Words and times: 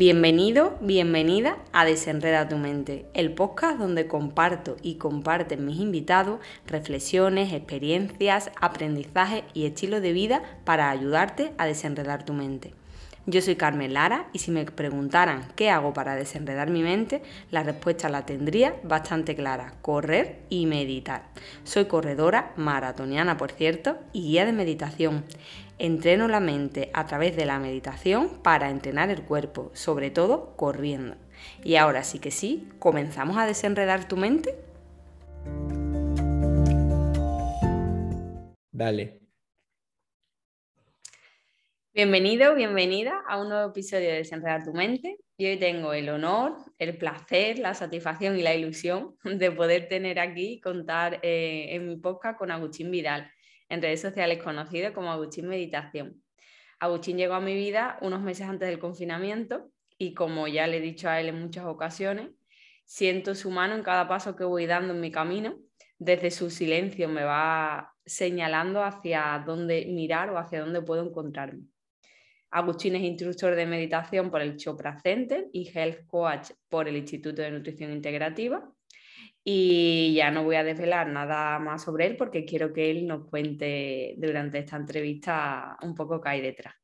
Bienvenido, 0.00 0.78
bienvenida 0.80 1.58
a 1.74 1.84
Desenreda 1.84 2.48
tu 2.48 2.56
mente, 2.56 3.04
el 3.12 3.34
podcast 3.34 3.78
donde 3.78 4.06
comparto 4.06 4.78
y 4.80 4.94
comparten 4.94 5.66
mis 5.66 5.78
invitados 5.78 6.40
reflexiones, 6.66 7.52
experiencias, 7.52 8.50
aprendizaje 8.62 9.44
y 9.52 9.66
estilo 9.66 10.00
de 10.00 10.14
vida 10.14 10.42
para 10.64 10.88
ayudarte 10.88 11.52
a 11.58 11.66
desenredar 11.66 12.24
tu 12.24 12.32
mente. 12.32 12.72
Yo 13.26 13.42
soy 13.42 13.56
Carmen 13.56 13.92
Lara 13.92 14.30
y 14.32 14.38
si 14.38 14.50
me 14.50 14.64
preguntaran 14.64 15.46
qué 15.54 15.68
hago 15.68 15.92
para 15.92 16.16
desenredar 16.16 16.70
mi 16.70 16.82
mente, 16.82 17.22
la 17.50 17.62
respuesta 17.62 18.08
la 18.08 18.24
tendría 18.24 18.76
bastante 18.82 19.36
clara, 19.36 19.74
correr 19.82 20.38
y 20.48 20.64
meditar. 20.64 21.24
Soy 21.62 21.84
corredora, 21.84 22.54
maratoniana 22.56 23.36
por 23.36 23.52
cierto, 23.52 23.98
y 24.14 24.22
guía 24.22 24.46
de 24.46 24.52
meditación. 24.52 25.24
Entreno 25.82 26.28
la 26.28 26.40
mente 26.40 26.90
a 26.92 27.06
través 27.06 27.34
de 27.36 27.46
la 27.46 27.58
meditación 27.58 28.42
para 28.42 28.68
entrenar 28.68 29.08
el 29.08 29.22
cuerpo, 29.22 29.70
sobre 29.72 30.10
todo 30.10 30.54
corriendo. 30.54 31.16
Y 31.64 31.76
ahora 31.76 32.04
sí 32.04 32.18
que 32.18 32.30
sí, 32.30 32.68
¿comenzamos 32.78 33.38
a 33.38 33.46
desenredar 33.46 34.06
tu 34.06 34.18
mente? 34.18 34.56
Dale. 38.70 39.22
Bienvenido, 41.94 42.54
bienvenida 42.54 43.24
a 43.26 43.40
un 43.40 43.48
nuevo 43.48 43.70
episodio 43.70 44.10
de 44.10 44.16
Desenredar 44.16 44.62
tu 44.62 44.74
mente. 44.74 45.16
Y 45.38 45.46
hoy 45.46 45.58
tengo 45.58 45.94
el 45.94 46.10
honor, 46.10 46.58
el 46.78 46.98
placer, 46.98 47.58
la 47.58 47.72
satisfacción 47.72 48.38
y 48.38 48.42
la 48.42 48.54
ilusión 48.54 49.16
de 49.24 49.50
poder 49.50 49.88
tener 49.88 50.18
aquí 50.18 50.52
y 50.52 50.60
contar 50.60 51.20
eh, 51.22 51.68
en 51.70 51.88
mi 51.88 51.96
podcast 51.96 52.38
con 52.38 52.50
Agustín 52.50 52.90
Vidal 52.90 53.32
en 53.70 53.80
redes 53.80 54.02
sociales 54.02 54.42
conocido 54.42 54.92
como 54.92 55.10
Agustín 55.10 55.48
Meditación. 55.48 56.22
Agustín 56.78 57.16
llegó 57.16 57.34
a 57.34 57.40
mi 57.40 57.54
vida 57.54 57.98
unos 58.02 58.20
meses 58.20 58.46
antes 58.46 58.68
del 58.68 58.78
confinamiento 58.78 59.70
y 59.96 60.12
como 60.12 60.48
ya 60.48 60.66
le 60.66 60.78
he 60.78 60.80
dicho 60.80 61.08
a 61.08 61.20
él 61.20 61.28
en 61.28 61.40
muchas 61.40 61.64
ocasiones, 61.66 62.30
siento 62.84 63.34
su 63.34 63.50
mano 63.50 63.74
en 63.74 63.82
cada 63.82 64.08
paso 64.08 64.36
que 64.36 64.44
voy 64.44 64.66
dando 64.66 64.92
en 64.92 65.00
mi 65.00 65.10
camino. 65.10 65.58
Desde 65.98 66.30
su 66.30 66.50
silencio 66.50 67.08
me 67.08 67.22
va 67.22 67.94
señalando 68.04 68.82
hacia 68.82 69.42
dónde 69.46 69.86
mirar 69.86 70.30
o 70.30 70.38
hacia 70.38 70.60
dónde 70.60 70.82
puedo 70.82 71.06
encontrarme. 71.06 71.64
Agustín 72.50 72.96
es 72.96 73.02
instructor 73.02 73.54
de 73.54 73.66
meditación 73.66 74.30
por 74.30 74.40
el 74.40 74.56
Chopra 74.56 74.98
Center 74.98 75.46
y 75.52 75.70
Health 75.72 76.06
Coach 76.06 76.50
por 76.68 76.88
el 76.88 76.96
Instituto 76.96 77.42
de 77.42 77.50
Nutrición 77.52 77.92
Integrativa 77.92 78.68
y 79.52 80.14
ya 80.14 80.30
no 80.30 80.44
voy 80.44 80.54
a 80.54 80.62
desvelar 80.62 81.08
nada 81.08 81.58
más 81.58 81.82
sobre 81.82 82.06
él 82.06 82.16
porque 82.16 82.44
quiero 82.44 82.72
que 82.72 82.88
él 82.88 83.08
nos 83.08 83.26
cuente 83.26 84.14
durante 84.16 84.58
esta 84.58 84.76
entrevista 84.76 85.76
un 85.82 85.96
poco 85.96 86.20
qué 86.20 86.28
hay 86.28 86.40
detrás. 86.40 86.74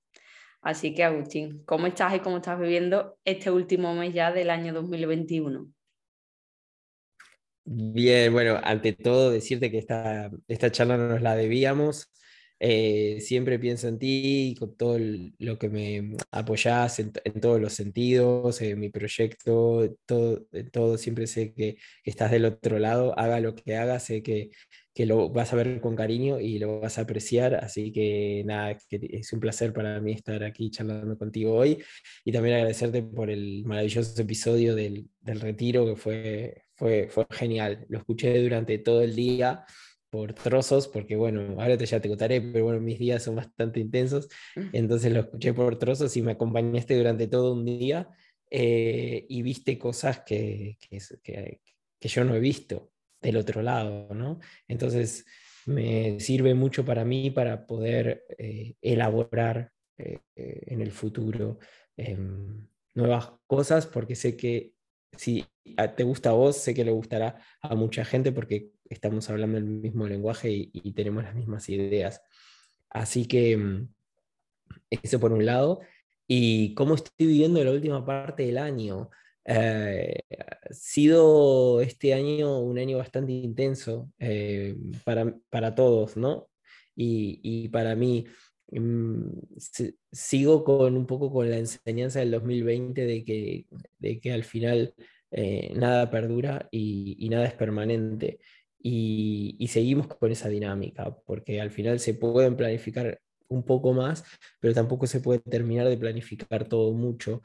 Así 0.63 0.93
que 0.93 1.05
Agustín, 1.05 1.63
¿cómo 1.65 1.87
estás 1.87 2.17
y 2.17 2.19
cómo 2.19 2.39
estás 2.39 2.59
viviendo 2.59 3.19
este 3.25 3.53
último 3.53 3.95
mes 3.95 4.13
ya 4.13 4.33
del 4.33 4.51
año 4.51 4.73
2021? 4.73 5.73
Bien, 7.63 8.33
bueno, 8.33 8.59
ante 8.61 8.95
todo 8.95 9.31
decirte 9.31 9.71
que 9.71 9.79
esta, 9.79 10.29
esta 10.49 10.73
charla 10.73 10.97
no 10.97 11.09
nos 11.09 11.23
la 11.23 11.37
debíamos. 11.37 12.13
Eh, 12.59 13.19
siempre 13.21 13.59
pienso 13.59 13.87
en 13.89 13.99
ti, 13.99 14.57
con 14.59 14.77
todo 14.77 14.99
lo 15.39 15.59
que 15.59 15.69
me 15.69 16.17
apoyás 16.31 16.99
en, 16.99 17.13
todos 17.41 17.61
los 17.61 17.75
sentidos, 17.75 18.63
en 18.63 18.81
mi 18.81 18.89
proyecto, 18.89 19.97
todo, 20.07 20.47
todo. 20.73 20.97
Siempre 20.99 21.27
sé 21.27 21.53
que, 21.55 21.77
estás 22.05 22.31
del 22.31 22.47
otro 22.47 22.79
lado, 22.79 23.19
haga 23.19 23.41
lo 23.41 23.55
que 23.55 23.77
haga, 23.77 24.01
sé 24.01 24.23
que, 24.23 24.51
lo 25.05 25.29
vas 25.29 25.53
a 25.53 25.57
ver 25.57 25.81
con 25.83 25.95
cariño 25.95 26.41
y 26.41 26.59
lo 26.59 26.81
vas 26.81 26.97
a 26.97 27.03
apreciar, 27.03 27.55
así 27.57 27.93
que 27.93 28.43
nada, 28.47 28.79
es 28.91 29.33
un 29.35 29.41
placer 29.41 29.75
para 29.75 30.01
mí 30.01 30.13
estar 30.13 30.43
aquí 30.43 30.71
charlando 30.71 31.19
contigo 31.19 31.55
hoy. 31.55 31.83
Y 32.25 32.33
también 32.33 32.57
agradecerte 32.57 33.03
por 33.03 33.31
el 33.31 33.65
maravilloso 33.67 34.21
episodio 34.23 34.75
del, 34.75 35.09
del 35.21 35.41
retiro 35.41 35.85
que 35.87 35.97
fue, 35.97 36.63
fue, 36.75 37.09
fue 37.11 37.27
genial, 37.31 37.85
lo 37.91 37.99
escuché 37.99 38.41
durante 38.43 38.79
todo 38.79 39.03
el 39.03 39.15
día 39.15 39.67
por 40.11 40.33
trozos, 40.35 40.89
porque 40.89 41.17
bueno, 41.17 41.61
ahora 41.61 41.77
te, 41.77 41.87
ya 41.87 42.01
te 42.01 42.09
contaré, 42.09 42.41
pero 42.41 42.65
bueno, 42.65 42.81
mis 42.81 42.99
días 42.99 43.23
son 43.23 43.37
bastante 43.37 43.81
intensos, 43.81 44.29
entonces 44.73 45.13
lo 45.13 45.21
escuché 45.21 45.53
por 45.53 45.79
trozos 45.79 46.17
y 46.17 46.23
me 46.23 46.33
acompañaste 46.33 46.97
durante 46.97 47.27
todo 47.27 47.53
un 47.53 47.65
día 47.65 48.09
eh, 48.51 49.27
y 49.29 49.43
viste 49.43 49.79
cosas 49.79 50.21
que, 50.21 50.79
que, 50.81 50.99
que, 51.23 52.09
yo 52.09 52.25
no 52.25 52.35
he 52.35 52.41
visto 52.41 52.93
del 53.21 53.37
otro 53.37 53.63
lado, 53.63 54.15
¿no? 54.15 54.39
Entonces 54.69 55.27
me 55.67 56.21
sirve 56.21 56.55
mucho 56.55 56.85
para 56.85 57.05
mí 57.05 57.31
para 57.31 57.67
poder 57.67 58.25
eh, 58.39 58.75
elaborar 58.81 59.73
eh, 59.99 60.21
en 60.37 60.81
el 60.81 60.93
futuro 60.93 61.59
em, 61.97 62.69
nuevas 62.95 63.33
cosas, 63.47 63.87
porque 63.87 64.15
sé 64.15 64.37
que 64.37 64.76
si 65.17 65.47
te 65.97 66.05
gusta 66.05 66.31
a 66.31 66.33
vos, 66.33 66.57
sé 66.57 66.75
que 66.75 66.85
le 66.85 66.93
gustará 66.93 67.39
a 67.61 67.75
mucha 67.75 68.05
gente 68.05 68.33
porque 68.33 68.71
estamos 68.89 69.29
hablando 69.31 69.59
el 69.59 69.65
mismo 69.65 70.07
lenguaje 70.07 70.51
y, 70.51 70.93
tenemos 70.93 71.25
las 71.25 71.35
mismas 71.35 71.69
ideas. 71.69 72.23
Así 72.91 73.27
que 73.27 73.57
mm, 73.57 73.89
eso 75.03 75.21
por 75.21 75.33
un 75.33 75.45
lado. 75.47 75.81
Y 76.29 76.75
cómo 76.75 76.95
estoy 76.95 77.27
viviendo 77.27 77.63
la 77.63 77.73
última 77.73 78.05
parte 78.05 78.45
del 78.47 78.59
año. 78.59 79.11
Eh, 79.45 80.21
ha 80.39 80.73
sido 80.73 81.81
este 81.81 82.15
año 82.15 82.59
un 82.61 82.79
año 82.79 82.99
bastante 82.99 83.33
intenso 83.33 84.11
eh, 84.19 84.77
para, 85.05 85.75
todos, 85.75 86.17
¿no? 86.17 86.49
Y, 86.97 87.69
para 87.69 87.95
mí, 87.95 88.27
sigo 90.13 90.65
con 90.65 90.97
un 90.97 91.07
poco 91.07 91.33
con 91.33 91.49
la 91.51 91.59
enseñanza 91.59 92.21
del 92.21 92.33
2020 92.33 93.07
de 93.07 93.25
que, 93.25 93.67
de 93.99 94.21
que 94.21 94.33
al 94.33 94.45
final 94.45 94.95
eh, 95.31 95.73
nada 95.77 96.11
perdura 96.11 96.69
y, 96.71 97.29
nada 97.31 97.47
es 97.47 97.55
permanente. 97.55 98.41
Y, 98.79 99.67
seguimos 99.69 100.07
con 100.07 100.31
esa 100.33 100.49
dinámica, 100.49 101.15
porque 101.27 101.61
al 101.61 101.71
final 101.71 102.01
se 102.01 102.15
pueden 102.15 102.57
planificar 102.57 103.21
un 103.49 103.65
poco 103.65 103.93
más, 103.93 104.25
pero 104.61 104.75
tampoco 104.75 105.07
se 105.07 105.21
puede 105.21 105.41
terminar 105.41 105.89
de 105.89 105.99
planificar 105.99 106.69
todo 106.69 106.93
mucho. 106.93 107.43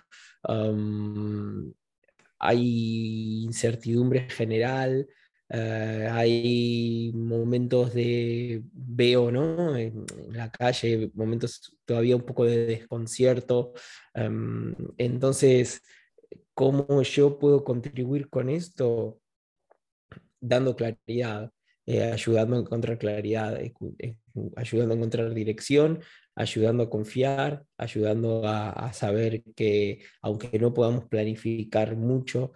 hay 2.39 3.43
incertidumbre 3.43 4.27
general, 4.29 5.07
eh, 5.51 6.07
hay 6.11 7.11
momentos 7.13 7.93
de 7.93 8.61
veo, 8.73 9.31
¿no? 9.31 9.75
En, 9.77 10.05
la 10.31 10.51
calle, 10.51 11.11
momentos 11.13 11.77
todavía 11.85 12.15
un 12.15 12.23
poco 12.23 12.45
de 12.45 12.65
desconcierto. 12.65 13.73
entonces, 14.97 15.81
¿cómo 16.53 17.01
yo 17.03 17.39
puedo 17.39 17.63
contribuir 17.63 18.29
con 18.29 18.49
esto? 18.49 19.21
dando 20.41 20.75
claridad, 20.75 21.51
eh, 21.85 22.03
ayudando 22.11 22.57
a 22.57 22.59
encontrar 22.59 22.97
claridad, 22.97 23.61
eh, 23.61 23.73
ayudando 24.55 24.93
a 24.93 24.97
encontrar 24.97 25.33
dirección, 25.33 26.01
ayudando 26.35 26.83
a 26.83 26.89
confiar, 26.89 27.63
ayudando 27.77 28.47
a, 28.47 28.91
saber 28.93 29.43
que 29.55 30.03
aunque 30.21 30.57
no 30.59 30.73
podamos 30.73 31.05
planificar 31.07 31.95
mucho, 31.95 32.53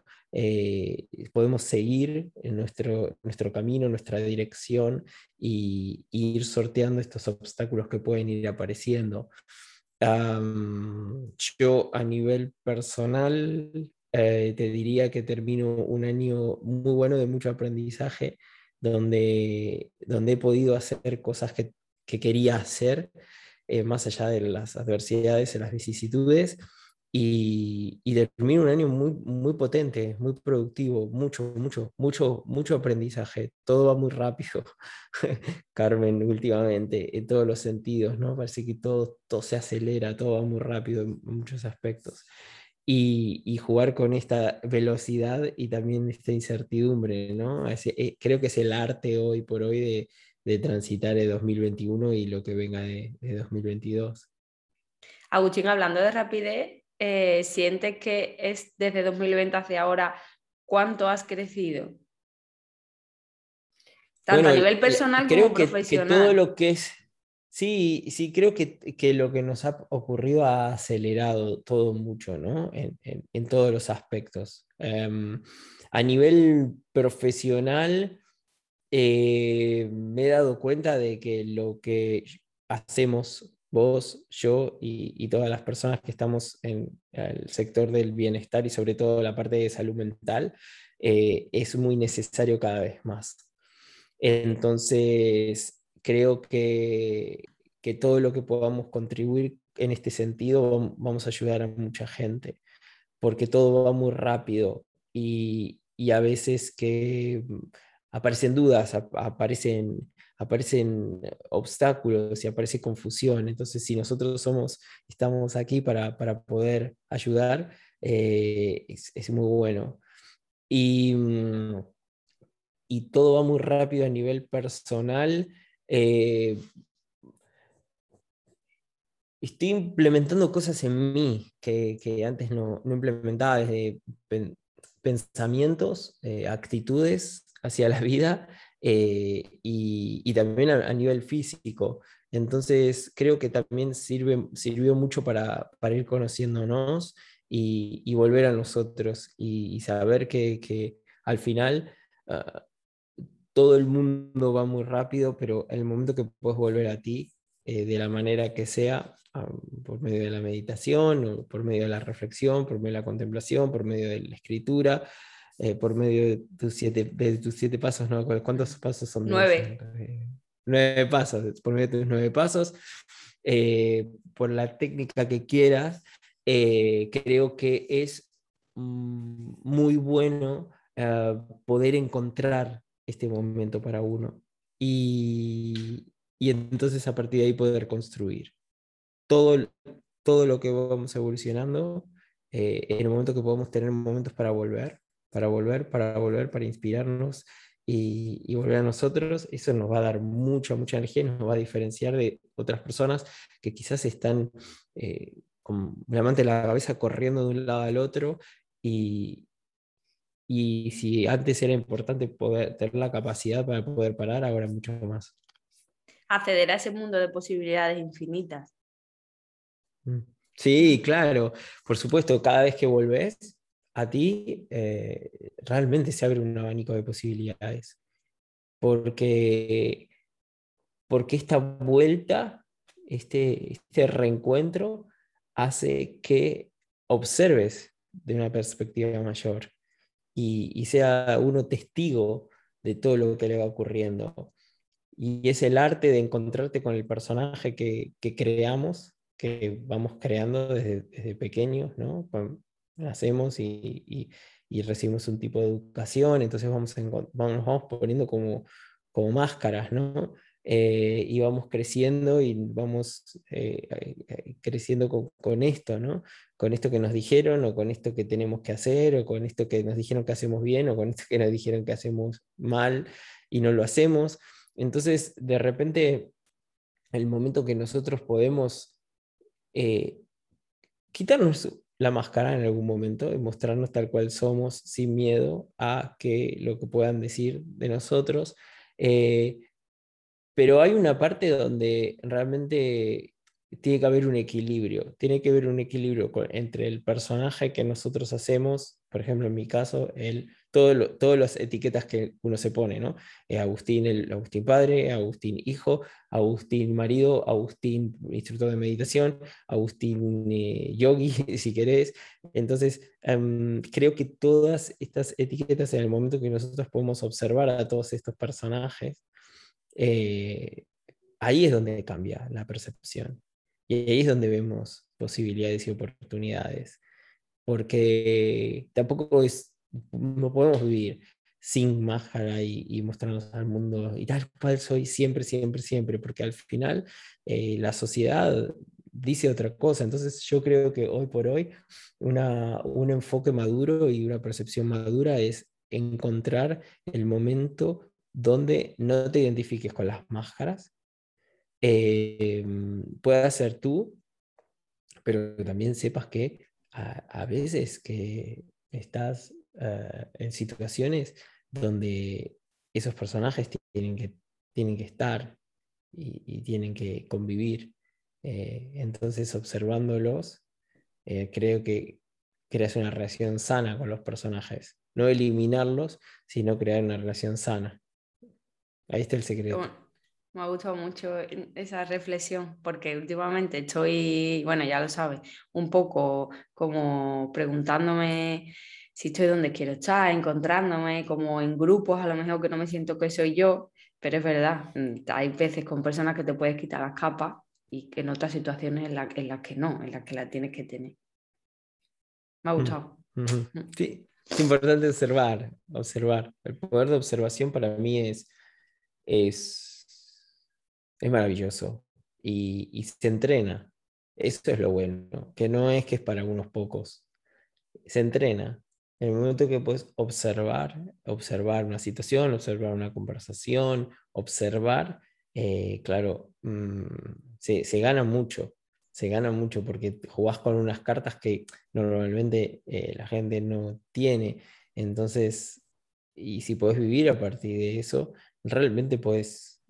podemos 1.32 1.62
seguir 1.62 2.30
en 2.44 2.58
nuestro, 2.58 3.18
nuestro 3.24 3.54
camino, 3.54 3.88
nuestra 3.88 4.20
dirección 4.20 5.06
y, 5.38 6.06
ir 6.12 6.44
sorteando 6.46 7.00
estos 7.00 7.28
obstáculos 7.28 7.88
que 7.88 8.00
pueden 8.00 8.30
ir 8.30 8.48
apareciendo. 8.48 9.30
yo 11.60 11.90
a 11.94 12.04
nivel 12.04 12.54
personal 12.64 13.72
eh, 14.18 14.54
te 14.56 14.70
diría 14.70 15.12
que 15.12 15.24
termino 15.24 15.76
un 15.76 16.06
año 16.06 16.58
muy 16.62 16.94
bueno 16.94 17.18
de 17.18 17.28
mucho 17.28 17.50
aprendizaje, 17.50 18.38
donde, 18.80 19.92
donde 20.00 20.34
he 20.34 20.38
podido 20.38 20.76
hacer 20.76 21.22
cosas 21.22 21.52
que, 21.52 21.74
que 22.06 22.20
quería 22.22 22.56
hacer, 22.56 23.12
eh, 23.68 23.84
más 23.84 24.08
allá 24.08 24.30
de 24.30 24.42
las 24.42 24.78
adversidades 24.78 25.56
y 25.56 25.60
las 25.60 25.72
vicisitudes, 25.72 26.58
y, 27.18 28.02
y, 28.04 28.14
termino 28.14 28.64
un 28.64 28.68
año 28.68 28.88
muy, 28.90 29.12
muy 29.12 29.54
potente, 29.54 30.18
muy 30.20 30.34
productivo, 30.34 31.08
mucho, 31.08 31.54
mucho, 31.56 31.94
mucho, 31.98 32.44
mucho 32.46 32.76
aprendizaje. 32.76 33.54
Todo 33.64 33.88
va 33.88 33.96
muy 33.96 34.10
rápido, 34.10 34.64
Carmen, 35.74 36.22
últimamente, 36.24 37.18
en 37.18 37.26
todos 37.26 37.48
los 37.48 37.60
sentidos, 37.60 38.20
¿no? 38.20 38.36
Parece 38.36 38.66
que 38.66 38.76
todo, 38.76 39.18
todo 39.28 39.42
se 39.42 39.56
acelera, 39.56 40.18
todo 40.18 40.34
va 40.34 40.42
muy 40.42 40.60
rápido 40.60 41.04
en 41.04 41.22
muchos 41.24 41.64
aspectos 41.64 42.26
y, 42.86 43.58
jugar 43.58 43.94
con 43.94 44.14
esta 44.14 44.60
velocidad 44.64 45.54
y 45.58 45.70
también 45.70 46.10
esta 46.10 46.32
incertidumbre, 46.32 47.34
¿no? 47.34 47.68
Eh, 47.70 48.18
creo 48.20 48.40
que 48.40 48.48
es 48.48 48.58
el 48.58 48.72
arte 48.74 49.18
hoy 49.18 49.42
por 49.42 49.64
hoy 49.64 50.08
de, 50.44 50.60
transitar 50.60 51.18
el 51.18 51.30
2021 51.30 52.14
y 52.14 52.28
lo 52.28 52.44
que 52.44 52.54
venga 52.54 52.82
de, 52.82 53.16
2022. 53.22 54.30
Agustín, 55.32 55.68
hablando 55.68 56.00
de 56.00 56.12
rapidez, 56.12 56.85
eh, 57.00 57.44
¿sientes 57.44 57.98
que 57.98 58.36
es 58.40 58.74
desde 58.78 59.04
2020 59.04 59.58
hacia 59.58 59.82
ahora 59.82 60.16
cuánto 60.66 61.08
has 61.08 61.24
crecido? 61.24 61.94
Tanto 64.24 64.50
a 64.50 64.54
nivel 64.54 64.80
personal 64.80 65.28
como 65.28 65.54
profesional. 65.54 66.08
Que 66.08 66.24
todo 66.24 66.34
lo 66.34 66.56
que 66.56 66.70
es 66.72 66.92
Sí, 67.56 68.04
sí, 68.10 68.34
creo 68.34 68.54
que, 68.54 69.14
lo 69.14 69.32
que 69.32 69.42
nos 69.42 69.64
ha 69.64 69.88
ocurrido 69.90 70.44
ha 70.44 70.74
acelerado 70.74 71.62
todo 71.62 71.94
mucho, 71.94 72.38
¿no? 72.38 72.70
En, 72.74 73.48
todos 73.48 73.72
los 73.72 73.90
aspectos. 73.90 74.68
Em, 74.78 75.42
a 75.90 76.04
nivel 76.04 76.74
profesional, 76.92 78.20
eh, 78.92 79.88
me 79.90 80.26
he 80.26 80.30
dado 80.32 80.60
cuenta 80.60 80.98
de 80.98 81.18
que 81.22 81.46
lo 81.46 81.80
que 81.80 82.26
hacemos 82.68 83.55
vos, 83.76 84.24
yo 84.30 84.78
y, 84.80 85.28
todas 85.28 85.50
las 85.50 85.62
personas 85.62 86.00
que 86.00 86.12
estamos 86.12 86.58
en 86.64 86.98
el 87.12 87.50
sector 87.50 87.92
del 87.92 88.14
bienestar 88.14 88.66
y 88.66 88.70
sobre 88.70 88.96
todo 88.96 89.22
la 89.22 89.36
parte 89.36 89.58
de 89.58 89.70
salud 89.70 89.96
mental, 89.96 90.54
eh, 91.00 91.50
es 91.52 91.76
muy 91.76 91.98
necesario 91.98 92.58
cada 92.58 92.80
vez 92.80 93.04
más. 93.04 93.50
Entonces, 94.18 95.84
creo 96.02 96.42
que, 96.42 97.44
que 97.82 97.94
todo 97.94 98.22
lo 98.22 98.32
que 98.32 98.42
podamos 98.42 98.88
contribuir 98.88 99.58
en 99.76 99.92
este 99.92 100.10
sentido 100.10 100.96
vamos 100.98 101.26
a 101.26 101.30
ayudar 101.30 101.62
a 101.62 101.68
mucha 101.68 102.08
gente, 102.08 102.62
porque 103.20 103.46
todo 103.46 103.84
va 103.84 103.92
muy 103.92 104.12
rápido 104.12 104.86
y, 105.12 105.82
y 105.98 106.12
a 106.12 106.22
veces 106.22 106.74
que 106.74 107.44
aparecen 108.12 108.56
dudas, 108.56 108.96
aparecen, 108.96 110.10
aparecen 110.38 111.22
obstáculos 111.50 112.44
y 112.44 112.48
aparece 112.48 112.82
confusión. 112.82 113.48
Entonces, 113.50 113.84
si 113.84 113.96
nosotros 113.96 114.42
somos, 114.42 114.80
estamos 115.08 115.56
aquí 115.56 115.82
para, 115.82 116.18
para 116.18 116.42
poder 116.44 116.96
ayudar, 117.10 117.72
eh, 118.02 118.86
es, 118.88 119.12
es, 119.16 119.30
muy 119.30 119.48
bueno. 119.48 120.00
Y, 120.70 121.14
mm, 121.16 121.84
y 122.88 123.10
todo 123.10 123.36
va 123.36 123.44
muy 123.44 123.60
rápido 123.60 124.06
a 124.06 124.10
nivel 124.10 124.46
personal. 124.46 125.48
Eh, 125.88 126.60
estoy 129.42 129.70
implementando 129.70 130.52
cosas 130.52 130.84
en 130.84 131.14
mí 131.14 131.52
que, 131.60 132.24
antes 132.26 132.52
no, 132.52 132.82
implementaba, 132.86 133.58
desde 133.58 134.00
pensamientos, 135.02 136.18
eh, 136.22 136.48
actitudes 136.48 137.48
hacia 137.64 137.90
la 137.90 138.00
vida 138.00 138.48
eh, 138.88 139.42
y, 139.64 140.32
también 140.36 140.70
a, 140.70 140.94
nivel 140.94 141.24
físico. 141.24 142.02
Entonces 142.32 143.12
creo 143.16 143.40
que 143.40 143.50
también 143.50 143.96
sirve, 143.96 144.48
sirvió 144.54 144.94
mucho 144.94 145.24
para, 145.24 145.72
ir 145.90 146.06
conociéndonos 146.06 147.16
y, 147.50 148.14
volver 148.14 148.46
a 148.46 148.52
nosotros 148.52 149.34
y, 149.38 149.80
saber 149.80 150.28
que, 150.28 151.00
al 151.24 151.40
final 151.40 151.92
ah, 152.28 152.64
todo 153.54 153.76
el 153.76 153.88
mundo 153.88 154.54
va 154.54 154.66
muy 154.66 154.84
rápido, 154.84 155.36
pero 155.36 155.66
el 155.72 155.84
momento 155.84 156.14
que 156.14 156.26
puedes 156.26 156.58
volver 156.60 156.86
a 156.88 157.02
ti, 157.02 157.32
eh, 157.66 157.86
de 157.86 157.98
la 157.98 158.08
manera 158.08 158.54
que 158.54 158.68
sea, 158.68 159.18
por 159.84 160.00
medio 160.00 160.24
de 160.26 160.30
la 160.30 160.42
meditación, 160.42 161.26
o 161.26 161.48
por 161.48 161.64
medio 161.64 161.84
de 161.84 161.90
la 161.90 162.00
reflexión, 162.02 162.68
por 162.68 162.78
medio 162.78 162.94
de 162.94 163.00
la 163.00 163.06
contemplación, 163.06 163.72
por 163.72 163.84
medio 163.84 164.10
de 164.10 164.20
la 164.20 164.36
escritura, 164.36 165.10
eh, 165.58 165.76
por 165.76 165.96
medio 165.96 166.24
de 166.26 166.46
tus 166.58 166.74
siete, 166.74 167.06
de 167.14 167.38
tus 167.38 167.56
siete 167.56 167.80
pasos, 167.80 168.10
¿no? 168.10 168.26
¿Cuántos 168.44 168.76
pasos 168.78 169.10
son? 169.10 169.28
Nueve. 169.28 169.78
Nueve 170.66 171.06
pasos, 171.06 171.62
por 171.62 171.74
medio 171.74 171.88
de 171.88 171.98
tus 172.00 172.08
nueve 172.08 172.32
pasos, 172.32 172.74
eh, 173.44 174.12
por 174.34 174.50
la 174.50 174.78
técnica 174.78 175.28
que 175.28 175.46
quieras, 175.46 176.04
creo 176.44 177.56
que 177.56 177.86
es 177.90 178.32
mm, 178.76 179.54
muy 179.64 179.98
bueno 179.98 180.70
poder 181.66 181.96
encontrar 181.96 182.82
este 183.08 183.28
momento 183.28 183.82
para 183.82 184.02
uno. 184.02 184.42
Y, 184.80 186.06
y 186.40 186.50
entonces 186.50 187.08
a 187.08 187.16
partir 187.16 187.42
de 187.42 187.48
ahí 187.48 187.54
poder 187.54 187.88
construir. 187.88 188.54
Todo, 189.28 189.72
todo 190.24 190.46
lo 190.46 190.60
que 190.60 190.72
vamos 190.72 191.16
evolucionando, 191.16 192.08
eh, 192.52 192.86
en 192.90 193.00
el 193.00 193.10
momento 193.10 193.34
que 193.34 193.42
podemos 193.42 193.72
tener 193.72 193.92
momentos 193.92 194.34
para 194.34 194.52
volver, 194.52 195.00
para 195.36 195.48
volver, 195.48 195.90
para 195.90 196.18
volver, 196.18 196.50
para 196.50 196.64
inspirarnos 196.64 197.46
y, 197.86 198.56
volver 198.56 198.78
a 198.78 198.84
nosotros, 198.84 199.50
eso 199.52 199.74
nos 199.74 199.92
va 199.92 199.98
a 199.98 200.04
dar 200.04 200.22
mucha, 200.22 200.78
mucha 200.78 200.96
energía, 200.96 201.26
nos 201.26 201.50
va 201.50 201.56
a 201.56 201.58
diferenciar 201.58 202.16
de 202.16 202.40
otras 202.56 202.80
personas 202.80 203.26
que 203.62 203.74
quizás 203.74 204.06
están 204.06 204.50
eh, 204.96 205.34
con 205.62 205.94
la 206.08 206.24
mente 206.24 206.44
de 206.44 206.46
la 206.46 206.62
cabeza 206.62 206.98
corriendo 206.98 207.44
de 207.44 207.50
un 207.50 207.66
lado 207.66 207.82
al 207.82 207.98
otro 207.98 208.40
y, 208.82 209.46
y 210.48 210.92
si 210.92 211.28
antes 211.28 211.62
era 211.62 211.74
importante 211.74 212.30
poder 212.30 212.78
tener 212.78 212.96
la 212.96 213.12
capacidad 213.12 213.66
para 213.66 213.84
poder 213.84 214.16
parar, 214.16 214.46
ahora 214.46 214.68
mucho 214.68 214.94
más. 214.94 215.38
Acceder 216.30 216.72
a 216.72 216.76
ese 216.76 216.92
mundo 216.92 217.20
de 217.20 217.28
posibilidades 217.28 217.98
infinitas. 217.98 218.74
Mm. 220.06 220.20
Sí, 220.54 221.02
claro, 221.04 221.52
por 221.86 221.98
supuesto, 221.98 222.42
cada 222.42 222.64
vez 222.64 222.78
que 222.78 222.86
volvés 222.86 223.58
a 223.96 224.10
ti, 224.10 224.68
eh, 224.70 225.32
realmente 225.64 226.12
se 226.12 226.26
abre 226.26 226.42
un 226.42 226.58
abanico 226.58 226.94
de 226.94 227.04
posibilidades. 227.04 227.98
Porque, 228.80 230.10
porque 231.08 231.38
esta 231.38 231.58
vuelta, 231.58 232.66
este, 233.08 233.74
este 233.74 234.06
reencuentro, 234.06 235.08
hace 235.56 236.20
que 236.22 236.72
observes 237.08 237.96
de 238.12 238.36
una 238.36 238.52
perspectiva 238.52 239.22
mayor 239.22 239.72
y, 240.34 240.86
sea 240.86 241.40
uno 241.42 241.66
testigo 241.66 242.50
de 242.84 242.96
todo 242.96 243.16
lo 243.16 243.38
que 243.38 243.48
le 243.48 243.58
va 243.58 243.66
ocurriendo. 243.66 244.54
Y 245.16 245.48
es 245.48 245.64
el 245.64 245.78
arte 245.78 246.12
de 246.12 246.20
encontrarte 246.20 246.84
con 246.84 246.96
el 246.96 247.08
personaje 247.08 247.76
que, 247.76 248.14
creamos, 248.36 249.16
que 249.38 249.80
vamos 249.84 250.18
creando 250.20 250.74
desde, 250.74 251.36
pequeños, 251.36 251.98
¿no? 251.98 252.30
Nacemos 252.96 253.60
y, 253.60 254.30
recibimos 254.70 255.28
un 255.28 255.40
tipo 255.40 255.62
de 255.62 255.68
educación, 255.68 256.42
entonces 256.42 256.70
vamos, 256.70 256.96
vamos, 257.34 257.66
vamos 257.66 257.84
poniendo 257.90 258.28
como, 258.28 258.66
como 259.12 259.32
máscaras, 259.32 259.92
¿no? 259.92 260.34
Eh, 260.68 261.24
y 261.30 261.40
vamos 261.42 261.68
creciendo 261.70 262.42
y 262.42 262.56
vamos 262.58 263.40
eh, 263.52 263.88
eh, 264.28 264.56
creciendo 264.62 265.32
con, 265.38 265.62
esto, 265.62 266.00
¿no? 266.00 266.24
Con 266.58 266.74
esto 266.74 266.90
que 266.90 266.98
nos 266.98 267.14
dijeron, 267.14 267.64
o 267.66 267.76
con 267.76 267.92
esto 267.92 268.16
que 268.16 268.26
tenemos 268.26 268.62
que 268.62 268.72
hacer, 268.72 269.16
o 269.16 269.26
con 269.26 269.46
esto 269.46 269.70
que 269.70 269.84
nos 269.84 269.96
dijeron 269.96 270.26
que 270.26 270.32
hacemos 270.32 270.64
bien, 270.64 270.90
o 270.90 270.96
con 270.96 271.10
esto 271.10 271.24
que 271.30 271.38
nos 271.38 271.52
dijeron 271.52 271.86
que 271.86 271.92
hacemos 271.92 272.44
mal 272.58 273.08
y 273.48 273.62
no 273.62 273.72
lo 273.72 273.84
hacemos. 273.84 274.40
Entonces, 274.76 275.36
de 275.38 275.60
repente, 275.60 276.32
el 277.12 277.28
momento 277.28 277.64
que 277.64 277.76
nosotros 277.76 278.22
podemos 278.22 278.98
quitarnos 281.12 281.70
la 281.98 282.12
máscara 282.12 282.54
en 282.56 282.64
algún 282.64 282.86
momento 282.86 283.34
y 283.34 283.38
mostrarnos 283.38 283.92
tal 283.92 284.10
cual 284.10 284.32
somos 284.32 284.82
sin 284.86 285.16
miedo 285.16 285.70
a 285.78 286.16
que 286.20 286.58
lo 286.60 286.78
que 286.80 286.88
puedan 286.88 287.22
decir 287.22 287.62
de 287.64 287.90
nosotros, 287.90 288.56
pero 290.56 290.82
hay 290.82 290.94
una 290.94 291.20
parte 291.20 291.50
donde 291.50 292.18
realmente 292.22 293.36
tiene 293.82 294.00
que 294.00 294.06
haber 294.06 294.28
un 294.28 294.36
equilibrio, 294.36 295.16
tiene 295.18 295.42
que 295.42 295.50
haber 295.50 295.68
un 295.68 295.80
equilibrio 295.80 296.32
entre 296.50 296.88
el 296.88 297.04
personaje 297.04 297.74
que 297.74 297.84
nosotros 297.84 298.32
hacemos, 298.34 299.00
por 299.10 299.22
ejemplo, 299.22 299.48
en 299.48 299.54
mi 299.54 299.68
caso, 299.68 300.12
el, 300.16 300.50
todo 300.76 301.16
todas 301.16 301.40
las 301.40 301.56
etiquetas 301.56 302.04
que 302.04 302.34
uno 302.42 302.58
se 302.58 302.70
pone, 302.70 303.00
¿no? 303.00 303.16
Eh, 303.48 303.60
Agustín, 303.60 304.06
el 304.06 304.30
Agustín 304.34 304.66
padre, 304.66 305.14
Agustín 305.14 305.56
hijo, 305.64 306.02
Agustín 306.30 306.94
marido, 306.94 307.48
Agustín 307.48 308.18
instructor 308.30 308.70
de 308.72 308.76
meditación, 308.76 309.40
Agustín 309.70 310.52
eh, 310.52 310.94
yogi, 310.98 311.30
si 311.58 311.74
querés. 311.74 312.14
Entonces, 312.54 313.00
em, 313.22 313.82
creo 313.84 314.16
que 314.16 314.26
todas 314.26 314.94
estas 315.00 315.34
etiquetas 315.38 315.94
en 315.94 316.02
el 316.02 316.10
momento 316.10 316.42
que 316.42 316.50
nosotros 316.50 316.90
podemos 316.90 317.24
observar 317.24 317.70
a 317.70 317.88
todos 317.88 318.12
estos 318.12 318.36
personajes, 318.36 319.24
eh, 319.96 320.84
ahí 321.40 321.64
es 321.66 321.72
donde 321.72 322.04
cambia 322.04 322.50
la 322.52 322.66
percepción. 322.68 323.42
Y 323.88 324.12
ahí 324.12 324.20
es 324.22 324.28
donde 324.28 324.50
vemos 324.50 325.08
posibilidades 325.18 325.88
y 325.88 325.92
oportunidades. 325.92 327.00
Porque 327.64 328.90
tampoco 328.94 329.42
es, 329.42 329.75
no 330.12 330.52
podemos 330.54 330.84
vivir 330.84 331.20
sin 331.60 332.04
máscara 332.06 332.62
y, 332.62 333.02
mostrarnos 333.02 333.54
al 333.54 333.66
mundo 333.66 334.16
y 334.16 334.26
tal 334.26 334.50
cual 334.62 334.78
soy 334.80 335.06
siempre, 335.06 335.44
siempre, 335.44 335.82
siempre, 335.82 336.20
porque 336.20 336.44
al 336.44 336.54
final 336.54 337.06
eh, 337.46 337.78
la 337.80 337.92
sociedad 337.92 338.76
dice 339.12 339.50
otra 339.50 339.76
cosa. 339.76 340.04
Entonces 340.04 340.42
yo 340.44 340.62
creo 340.62 340.94
que 340.94 341.08
hoy 341.08 341.28
por 341.28 341.48
hoy 341.48 341.72
una, 342.20 342.82
un 342.84 343.10
enfoque 343.10 343.52
maduro 343.52 344.10
y 344.12 344.26
una 344.26 344.42
percepción 344.42 344.88
madura 344.88 345.40
es 345.40 345.68
encontrar 345.90 346.82
el 347.12 347.26
momento 347.26 348.12
donde 348.34 348.96
no 348.98 349.32
te 349.32 349.40
identifiques 349.40 349.94
con 349.94 350.08
las 350.08 350.30
máscaras, 350.30 350.94
eh, 351.82 352.66
puedas 353.22 353.56
ser 353.56 353.76
tú, 353.76 354.18
pero 355.24 355.56
también 355.58 355.96
sepas 355.96 356.28
que 356.28 356.68
a, 356.92 357.46
veces 357.46 358.00
que 358.00 358.64
estás 358.92 359.54
eh, 359.80 360.26
en 360.36 360.52
situaciones 360.52 361.36
donde 361.70 362.58
esos 362.94 363.14
personajes 363.14 363.70
tienen 363.92 364.16
que, 364.16 364.34
tienen 364.74 364.98
que 364.98 365.04
estar 365.04 365.58
y, 366.12 366.62
tienen 366.62 366.94
que 366.94 367.28
convivir. 367.28 367.94
Eh, 368.44 368.92
entonces, 368.96 369.54
observándolos, 369.56 370.64
eh, 371.26 371.50
creo 371.52 371.84
que 371.84 372.20
creas 372.70 372.96
una 372.96 373.12
relación 373.12 373.60
sana 373.60 373.98
con 373.98 374.10
los 374.10 374.22
personajes. 374.22 374.98
No 375.14 375.28
eliminarlos, 375.28 376.20
sino 376.46 376.78
crear 376.78 377.04
una 377.04 377.18
relación 377.18 377.58
sana. 377.58 378.02
Ahí 379.10 379.22
está 379.22 379.36
el 379.36 379.44
secreto. 379.44 380.06
Me 380.54 380.62
ha 380.62 380.68
gustado 380.68 380.96
mucho 380.96 381.38
esa 381.76 382.06
reflexión 382.06 382.78
porque 382.82 383.18
últimamente 383.18 383.80
estoy, 383.80 384.64
bueno, 384.64 384.86
ya 384.86 385.02
lo 385.02 385.10
sabes, 385.10 385.42
un 385.74 385.90
poco 385.90 386.50
como 386.74 387.52
preguntándome 387.54 388.74
si 389.16 389.30
estoy 389.30 389.48
donde 389.48 389.72
quiero 389.72 389.94
estar, 389.94 390.30
encontrándome 390.30 391.26
como 391.26 391.62
en 391.62 391.78
grupos, 391.78 392.20
a 392.20 392.28
lo 392.28 392.36
mejor 392.36 392.62
que 392.62 392.68
no 392.68 392.76
me 392.76 392.86
siento 392.86 393.18
que 393.18 393.30
soy 393.30 393.56
yo, 393.56 393.90
pero 394.20 394.38
es 394.38 394.44
verdad, 394.44 394.92
mm, 394.94 395.24
hay 395.28 395.50
veces 395.50 395.86
con 395.86 396.04
personas 396.04 396.36
que 396.36 396.44
te 396.44 396.54
puedes 396.54 396.76
quitar 396.76 397.00
las 397.00 397.18
capas 397.18 397.56
y 397.90 398.10
que 398.10 398.22
en 398.22 398.30
otras 398.30 398.52
situaciones 398.52 399.10
en, 399.10 399.18
en 399.18 399.48
las 399.48 399.62
que 399.62 399.76
no, 399.78 400.04
en 400.04 400.12
las 400.12 400.26
que 400.26 400.36
las 400.36 400.50
tienes 400.50 400.74
que 400.74 400.84
tener. 400.84 401.16
Me 402.64 402.72
ha 402.72 402.74
mm, 402.74 402.78
gustado. 402.78 403.18
Mm. 403.36 403.80
Sí, 403.96 404.28
es 404.50 404.60
importante 404.60 405.08
observar, 405.08 405.72
observar. 405.94 406.54
El 406.66 406.78
poder 406.78 407.08
de 407.08 407.16
observación 407.16 407.72
para 407.72 407.96
mí 407.96 408.20
es, 408.20 408.50
es, 409.26 410.60
es 411.22 411.32
maravilloso 411.32 412.04
y, 412.42 412.90
y 412.92 413.04
se 413.04 413.30
entrena. 413.30 413.90
Eso 414.36 414.60
es 414.66 414.80
lo 414.80 414.92
bueno, 414.92 415.54
que 415.56 415.70
no 415.70 415.90
es 415.90 416.06
que 416.06 416.16
es 416.16 416.22
para 416.22 416.44
unos 416.44 416.68
pocos. 416.68 417.26
Se 418.06 418.20
entrena. 418.20 418.82
En 419.20 419.30
el 419.30 419.36
momento 419.36 419.68
que 419.68 419.80
puedes 419.80 420.12
observar, 420.16 421.02
observar 421.24 421.86
una 421.86 422.00
situación, 422.00 422.54
observar 422.54 422.94
una 422.94 423.14
conversación, 423.14 424.10
observar, 424.34 425.22
eh, 425.54 426.02
claro, 426.04 426.52
mm, 426.64 427.06
se, 427.60 428.00
gana 428.00 428.24
mucho, 428.24 428.76
se 429.12 429.30
gana 429.30 429.52
mucho 429.52 429.86
porque 429.86 430.20
jugás 430.28 430.60
con 430.60 430.76
unas 430.76 431.00
cartas 431.00 431.38
que 431.38 431.66
normalmente 431.94 432.82
eh, 432.86 433.14
la 433.18 433.26
gente 433.28 433.62
no 433.62 434.02
tiene. 434.12 434.62
Entonces, 434.96 435.82
y 436.36 436.62
si 436.62 436.76
puedes 436.76 437.00
vivir 437.00 437.30
a 437.30 437.40
partir 437.40 437.78
de 437.78 438.00
eso, 438.00 438.34
realmente 438.64 439.18
puedes, 439.18 439.82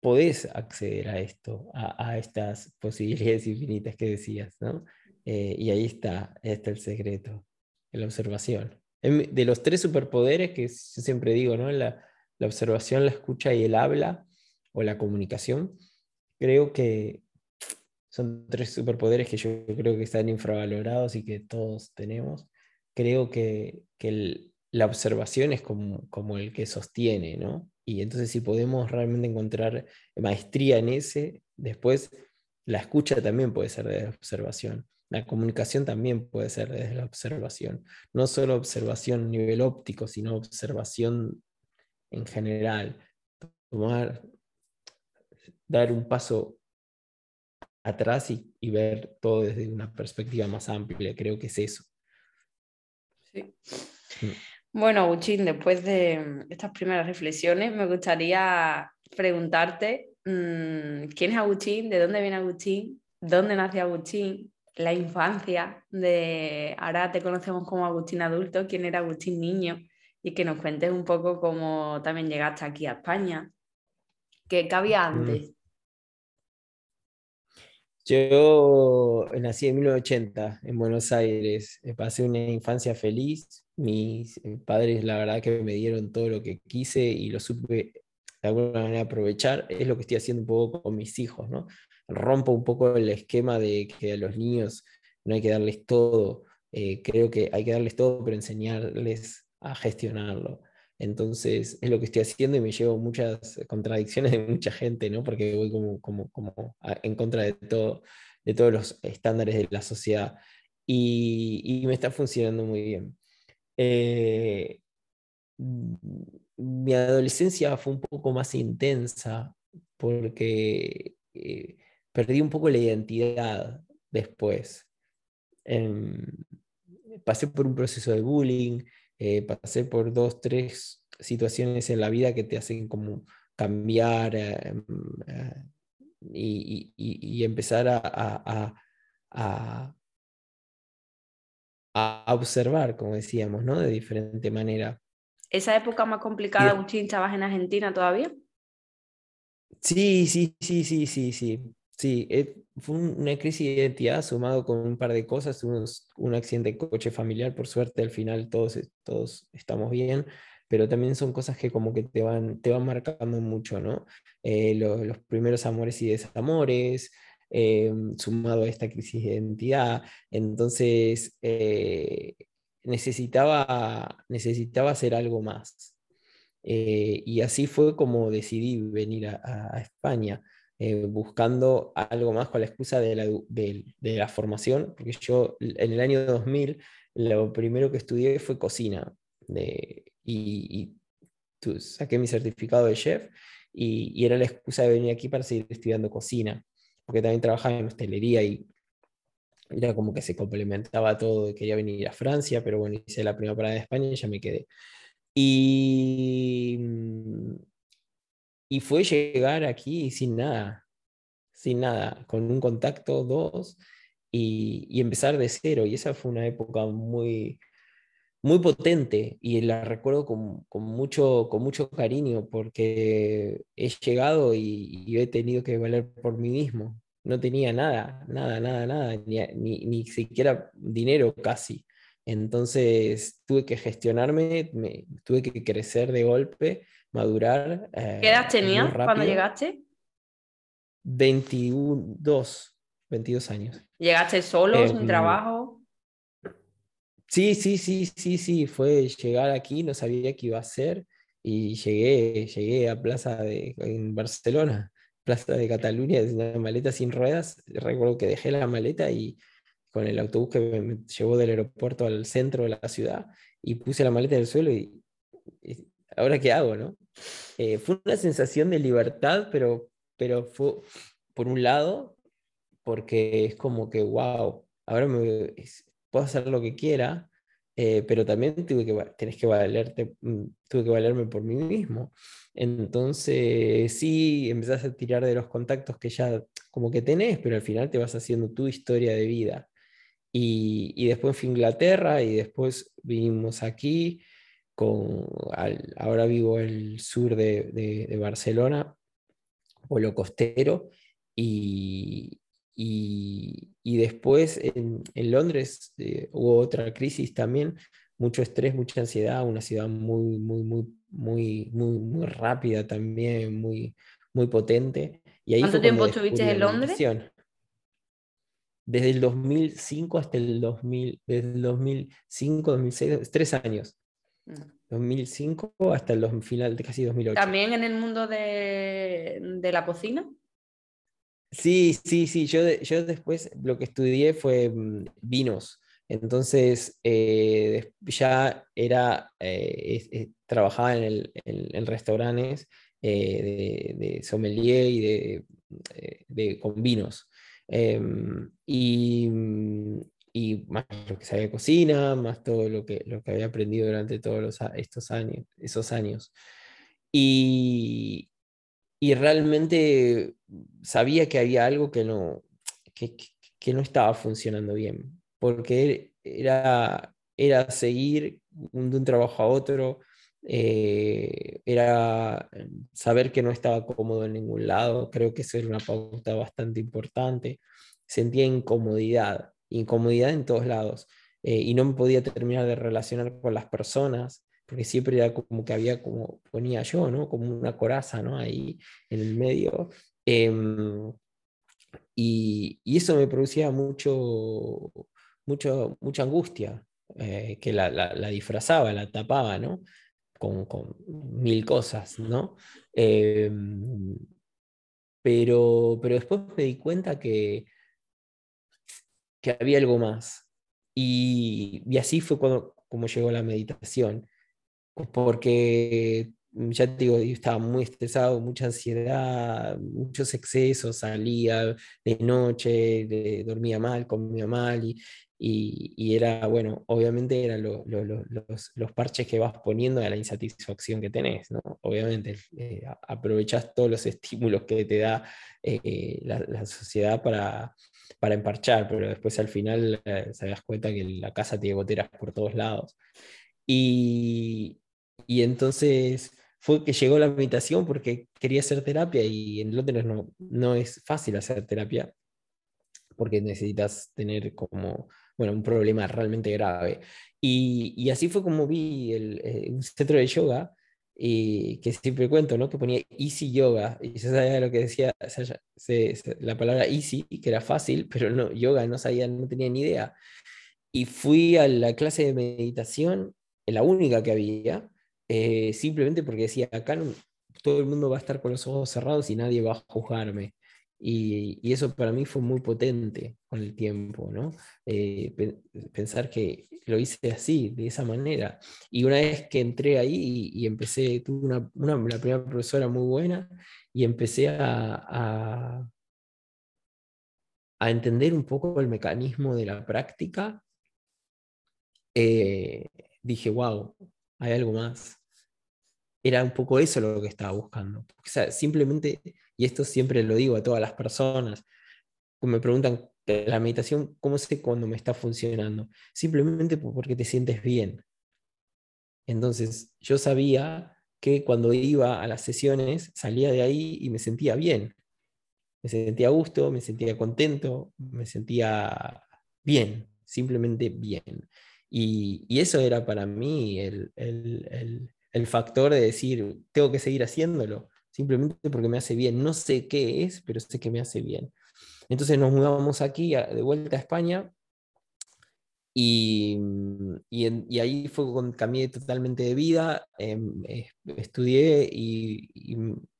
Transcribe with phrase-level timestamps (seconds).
[0.00, 4.84] podés acceder a esto, a, estas posibilidades infinitas que decías, ¿no?
[5.24, 7.46] Eh, y ahí está, está el secreto,
[7.92, 8.80] la observación.
[9.02, 11.70] De los tres superpoderes que siempre digo, ¿no?
[11.70, 12.04] La,
[12.38, 14.26] la observación, la escucha y el habla
[14.72, 15.78] o la comunicación,
[16.38, 17.22] creo que
[18.08, 22.46] son tres superpoderes que yo creo que están infravalorados y que todos tenemos.
[22.94, 27.70] Creo que, que la observación es como, como el que sostiene, ¿no?
[27.84, 32.10] Y entonces si podemos realmente encontrar maestría en ese, después
[32.66, 34.86] la escucha también puede ser de observación.
[35.14, 37.84] La comunicación también puede ser desde la observación.
[38.12, 41.40] No solo observación a nivel óptico, sino observación
[42.10, 43.00] en general.
[43.70, 44.22] Tomar,
[45.68, 46.58] dar un paso
[47.84, 51.14] atrás y, ver todo desde una perspectiva más amplia.
[51.14, 51.84] Creo que es eso.
[53.22, 53.54] Sí.
[54.20, 54.80] Mm.
[54.80, 62.00] Bueno, Agustín, después de estas primeras reflexiones, me gustaría preguntarte mm, quién es Agustín, de
[62.00, 68.66] dónde viene Agustín, dónde nació Agustín, la infancia de, ahora te conocemos como Agustín adulto,
[68.66, 69.80] quién era Agustín niño
[70.22, 73.52] y que nos cuentes un poco cómo también llegaste aquí a España.
[74.48, 75.18] ¿Qué, había mm.
[75.18, 75.52] antes?
[78.06, 85.04] Yo nací en 1980 en Buenos Aires, eh, pasé una infancia feliz, mis eh, padres
[85.04, 87.92] la verdad que me dieron todo lo que quise y lo supe
[88.42, 91.66] de alguna manera aprovechar, es lo que estoy haciendo un poco con mis hijos, ¿no?
[92.08, 94.84] Rompo un poco el esquema de que a los niños
[95.24, 96.44] no hay que darles todo.
[96.72, 100.60] Eh, creo que hay que darles todo, pero enseñarles a gestionarlo.
[100.98, 105.22] Entonces es lo que estoy haciendo y me llevo muchas contradicciones de mucha gente, ¿no?
[105.24, 108.02] Porque voy como, como, como en contra de, todo,
[108.44, 110.36] de todos los estándares de la sociedad.
[110.86, 113.16] Y, y me está funcionando muy bien.
[113.76, 114.80] Eh,
[116.56, 119.54] mi adolescencia fue un poco más intensa
[119.96, 121.76] porque eh,
[122.14, 123.80] perdí un poco la identidad
[124.10, 124.88] después.
[125.64, 126.24] Em,
[127.24, 128.84] pasé por un proceso de bullying,
[129.18, 134.84] eh, pasé por dos, tres situaciones en la vida que te hacen como cambiar em,
[135.26, 135.64] eh,
[136.32, 138.74] y, empezar a,
[139.30, 139.94] a,
[142.32, 143.78] observar, como decíamos, ¿no?
[143.78, 145.00] De diferente manera.
[145.50, 148.32] ¿Esa época más complicada, Agustín, estabas en Argentina todavía?
[149.80, 151.74] Sí, sí, sí, sí, sí, sí.
[151.96, 156.72] Sí, eh, fue una crisis de identidad sumado con un par de cosas, un accidente
[156.72, 160.26] de coche familiar, por suerte al final todos, todos estamos bien,
[160.68, 164.06] pero también son cosas que como que te van, te van marcando mucho, ¿no?
[164.42, 167.12] Eh, los primeros amores y desamores,
[167.50, 171.38] eh, sumado a esta crisis de identidad, entonces
[172.82, 175.94] necesitaba, necesitaba hacer algo más.
[176.62, 180.42] y así fue como decidí venir a España.
[180.80, 185.92] Eh, buscando algo más con la excusa de la, de, la, formación, porque yo en
[185.92, 186.82] el año 2000
[187.14, 189.14] lo primero que estudié fue cocina
[189.46, 190.96] de, y,
[191.78, 193.30] saqué mi certificado de chef
[193.72, 196.64] y, era la excusa de venir aquí para seguir estudiando cocina,
[197.04, 198.66] porque también trabajaba en hostelería y
[199.70, 203.56] era como que se complementaba todo, quería venir a Francia, pero bueno, hice la primera
[203.56, 204.66] parada de España y ya me quedé.
[205.34, 207.54] Y mm,
[208.68, 210.86] y fue llegar aquí sin nada,
[211.52, 213.78] sin nada, con un contacto, dos,
[214.30, 215.86] y, y, empezar de cero.
[215.86, 217.60] Y esa fue una época muy,
[218.42, 225.04] muy potente y la recuerdo con, con, mucho, con mucho cariño porque he llegado y,
[225.06, 227.00] y, he tenido que valer por mí mismo.
[227.24, 231.86] No tenía nada, nada, nada, nada, ni, ni, ni siquiera dinero casi.
[232.26, 237.88] Entonces tuve que gestionarme, me, tuve que crecer de golpe, madurar.
[237.92, 239.82] Eh, ¿Qué edad tenías cuando llegaste?
[241.04, 242.76] 22,
[243.08, 243.82] 22 años.
[243.98, 245.80] ¿Llegaste solo, sin em, trabajo?
[247.28, 251.06] Sí, sí, sí, sí, sí, fue llegar aquí, no sabía qué iba a hacer
[251.42, 254.92] y llegué, llegué a Plaza de, en Barcelona,
[255.24, 257.62] Plaza de Cataluña, una maleta sin ruedas.
[257.66, 259.36] Recuerdo que dejé la maleta y
[259.90, 263.26] con el autobús que me llevó del aeropuerto al centro de la ciudad
[263.62, 265.02] y puse la maleta en el suelo y,
[266.16, 266.96] ahora qué hago, ¿no?
[267.58, 270.74] Eh, fue una sensación de libertad, pero, pero fue,
[271.34, 272.16] por un lado,
[272.82, 275.54] porque es como que, wow, ahora me,
[276.10, 277.30] puedo hacer lo que quiera,
[277.76, 282.12] eh, pero también tuve que, tenés que valerte, mm, tuve que valerme por mí mismo.
[282.54, 287.62] Entonces, sí, empezás a tirar de los contactos que ya como que tenés, pero al
[287.62, 289.68] final te vas haciendo tu historia de vida.
[290.32, 294.20] Y, y después fui Inglaterra y después vinimos aquí,
[294.74, 295.26] con,
[295.96, 298.94] ahora vivo en el sur de, de, de Barcelona,
[299.88, 300.90] pueblo costero,
[301.36, 302.40] y,
[302.76, 307.76] y, y después en, en Londres eh, hubo otra crisis también,
[308.18, 313.94] mucho estrés, mucha ansiedad, una ciudad muy, muy, muy, muy, muy, muy rápida también, muy,
[314.32, 315.22] muy potente.
[315.44, 316.96] Y ahí ¿Cuánto tiempo estuviste en Londres?
[318.86, 323.96] Desde el 2005 hasta el 2000, desde el 2005, 2006, tres años.
[324.90, 325.92] 2005 mm.
[325.92, 327.34] hasta el final de casi 2008.
[327.34, 330.28] ¿También en el mundo de, de la cocina?
[331.50, 332.46] Sí, sí, sí.
[332.46, 335.80] Yo, yo después lo que estudié fue mm, vinos.
[336.08, 342.68] Entonces eh, ya era, eh, trabajaba en, el, en, restaurantes
[343.00, 345.44] eh, de, sommelier y de,
[346.28, 347.28] de con vinos.
[347.66, 350.00] Em, y, mm,
[350.34, 353.86] y, más lo que sabía de cocina, más todo lo que, lo que había aprendido
[353.86, 356.32] durante todos los, estos años, esos años.
[357.12, 358.30] Y,
[359.00, 360.34] y realmente
[360.82, 362.42] sabía que había algo que no,
[362.94, 363.16] que,
[363.58, 370.00] que no estaba funcionando bien, porque era, era seguir de un trabajo a otro,
[370.42, 372.50] eh, era
[372.92, 376.80] saber que no estaba cómodo en ningún lado, creo que eso era una pauta bastante
[376.80, 377.60] importante,
[378.06, 381.06] sentía incomodidad, incomodidad en todos lados,
[381.42, 385.64] eh, y no me podía terminar de relacionar con las personas, porque siempre era como
[385.64, 387.28] que había, como ponía yo, ¿no?
[387.28, 388.38] Como una coraza, ¿no?
[388.38, 388.78] Ahí
[389.10, 389.90] en el medio.
[390.24, 391.12] Em,
[392.14, 394.92] y, y, eso me producía mucho,
[395.46, 396.84] mucho mucha angustia,
[397.16, 399.82] eh, que la, la, disfrazaba, la tapaba, ¿no?
[400.38, 402.56] Con, con mil cosas, ¿no?
[402.92, 404.16] Em,
[405.22, 407.66] pero, pero después me di cuenta que,
[409.44, 410.48] que había algo más.
[410.94, 414.26] Y, y así fue cuando, como llegó la meditación
[415.12, 422.16] porque mm, ya te digo, yo estaba muy estresado, mucha ansiedad, muchos excesos, salía de
[422.20, 425.02] noche, dormía mal, comía mal y,
[425.36, 427.82] y, era, bueno, obviamente eran los,
[428.74, 431.60] los, parches que vas poniendo a la insatisfacción que tenés, ¿no?
[431.82, 432.82] Obviamente eh,
[433.74, 435.24] todos los estímulos que te da
[435.62, 437.74] eh, la, sociedad para,
[438.18, 442.08] para emparchar, pero después al final eh, se das cuenta que la casa tiene goteras
[442.08, 442.96] por todos lados.
[443.66, 444.80] Y,
[445.26, 450.28] y entonces fue que llegó la meditación porque quería hacer terapia y en Londres no,
[450.38, 452.12] no es fácil hacer terapia
[453.16, 457.00] porque necesitas tener como, bueno, un problema realmente grave.
[457.40, 460.74] Y, y así fue como vi el, eh, un centro de yoga
[461.16, 462.68] y que siempre cuento, ¿no?
[462.68, 465.14] Que ponía easy yoga y yo sabía lo que decía
[466.40, 470.14] la palabra easy, que era fácil, pero no, yoga no sabía, no tenía ni idea.
[470.92, 473.34] Y fui a la clase de meditación,
[473.66, 474.90] la única que había,
[475.28, 476.98] eh, simplemente porque decía, acá
[477.62, 480.54] todo el mundo va a estar con los ojos cerrados y nadie va a juzgarme.
[481.06, 484.52] Y, eso para mí fue muy potente con el tiempo, ¿no?
[484.86, 485.34] Eh,
[485.92, 488.58] pensar que lo hice así, de esa manera.
[488.90, 493.48] Y una vez que entré ahí y, empecé, tuve una, una, primera profesora muy buena
[493.92, 495.88] y empecé a, a,
[497.80, 500.62] a entender un poco el mecanismo de la práctica,
[502.14, 502.86] eh,
[503.22, 503.94] dije, wow,
[504.38, 505.18] hay algo más.
[506.22, 508.00] Era un poco eso lo que estaba buscando.
[508.00, 509.20] O sea, simplemente,
[509.56, 511.64] y esto siempre lo digo a todas las personas,
[512.40, 515.88] que me preguntan la meditación, ¿cómo sé cuándo me está funcionando?
[516.12, 518.04] Simplemente porque te sientes bien.
[519.26, 524.56] Entonces yo sabía que cuando iba a las sesiones salía de ahí y me sentía
[524.56, 524.94] bien.
[525.82, 529.22] Me sentía a gusto, me sentía contento, me sentía
[529.62, 531.48] bien, simplemente bien.
[531.90, 538.70] Y, eso era para mí el, el factor de decir, tengo que seguir haciéndolo, simplemente
[538.70, 539.42] porque me hace bien.
[539.42, 541.52] No sé qué es, pero sé que me hace bien.
[542.08, 544.52] Entonces nos mudamos aquí de vuelta a España
[545.96, 546.58] y,
[547.30, 550.62] y, ahí fue cuando cambié totalmente de vida, em,
[551.16, 552.48] estudié y,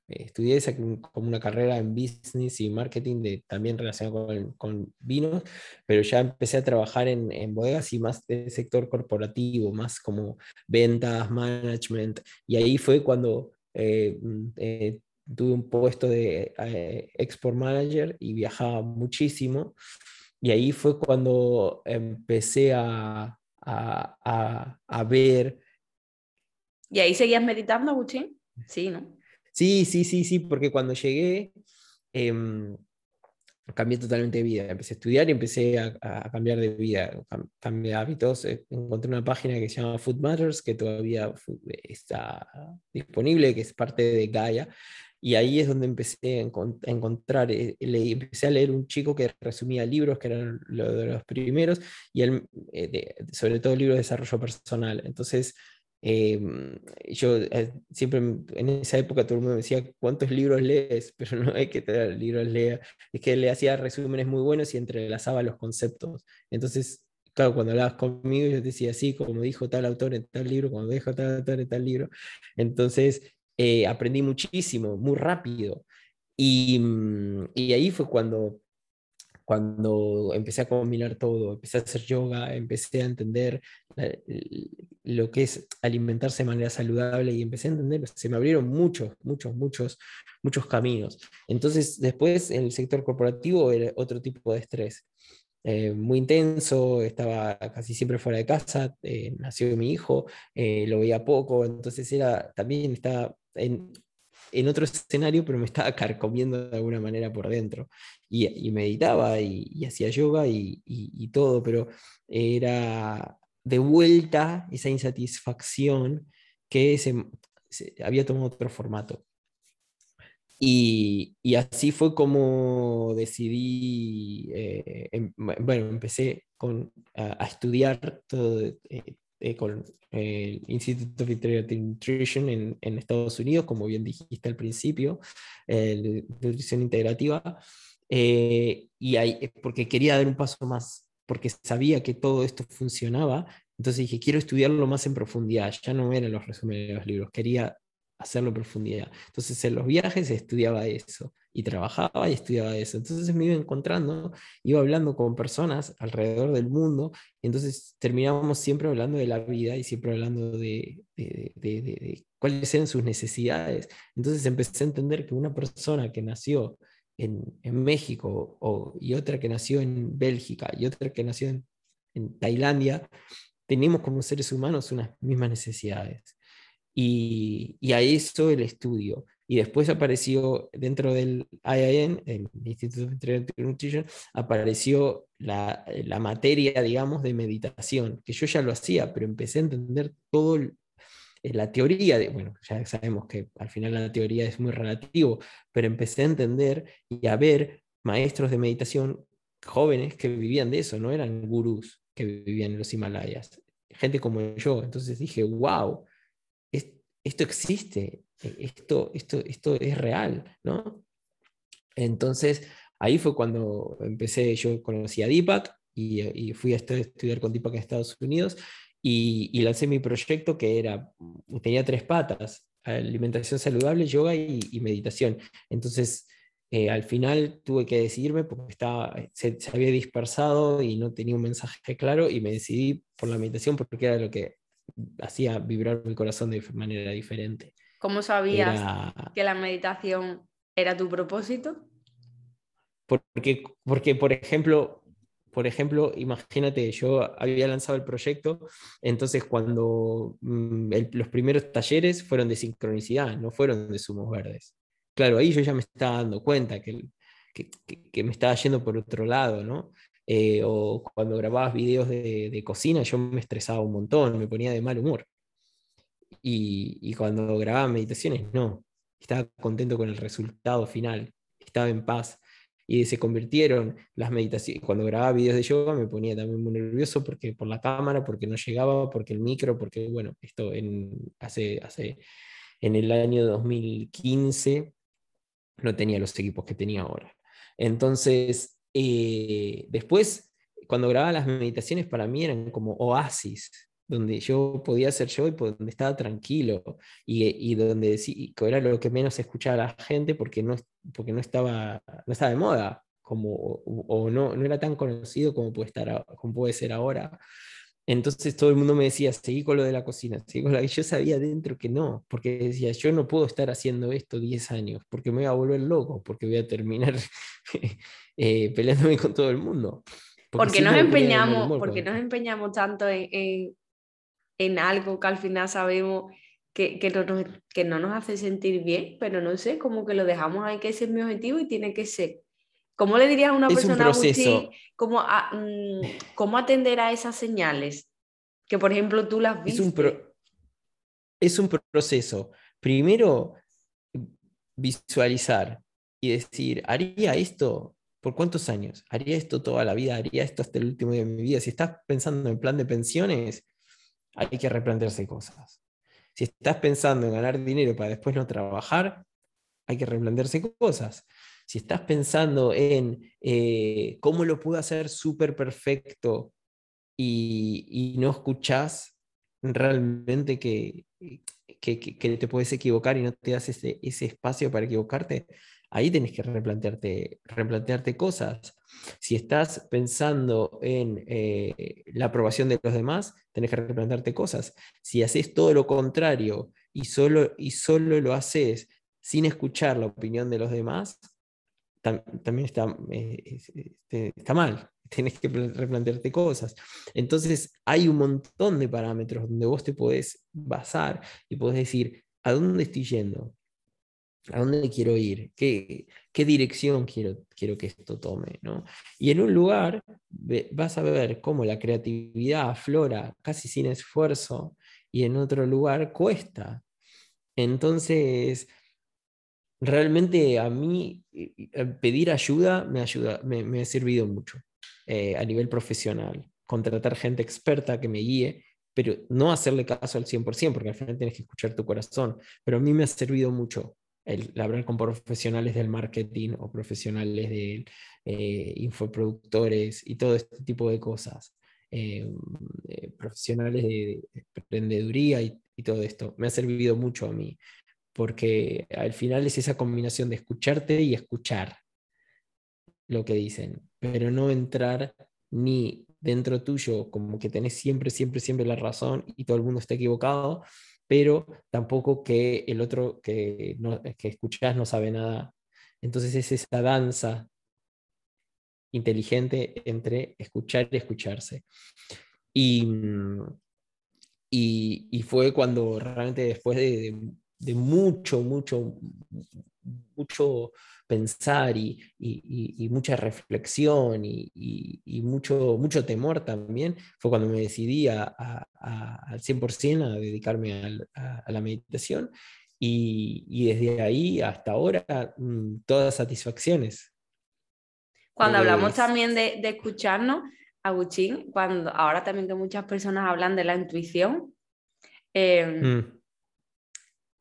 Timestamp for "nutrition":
131.81-132.49, 183.59-184.07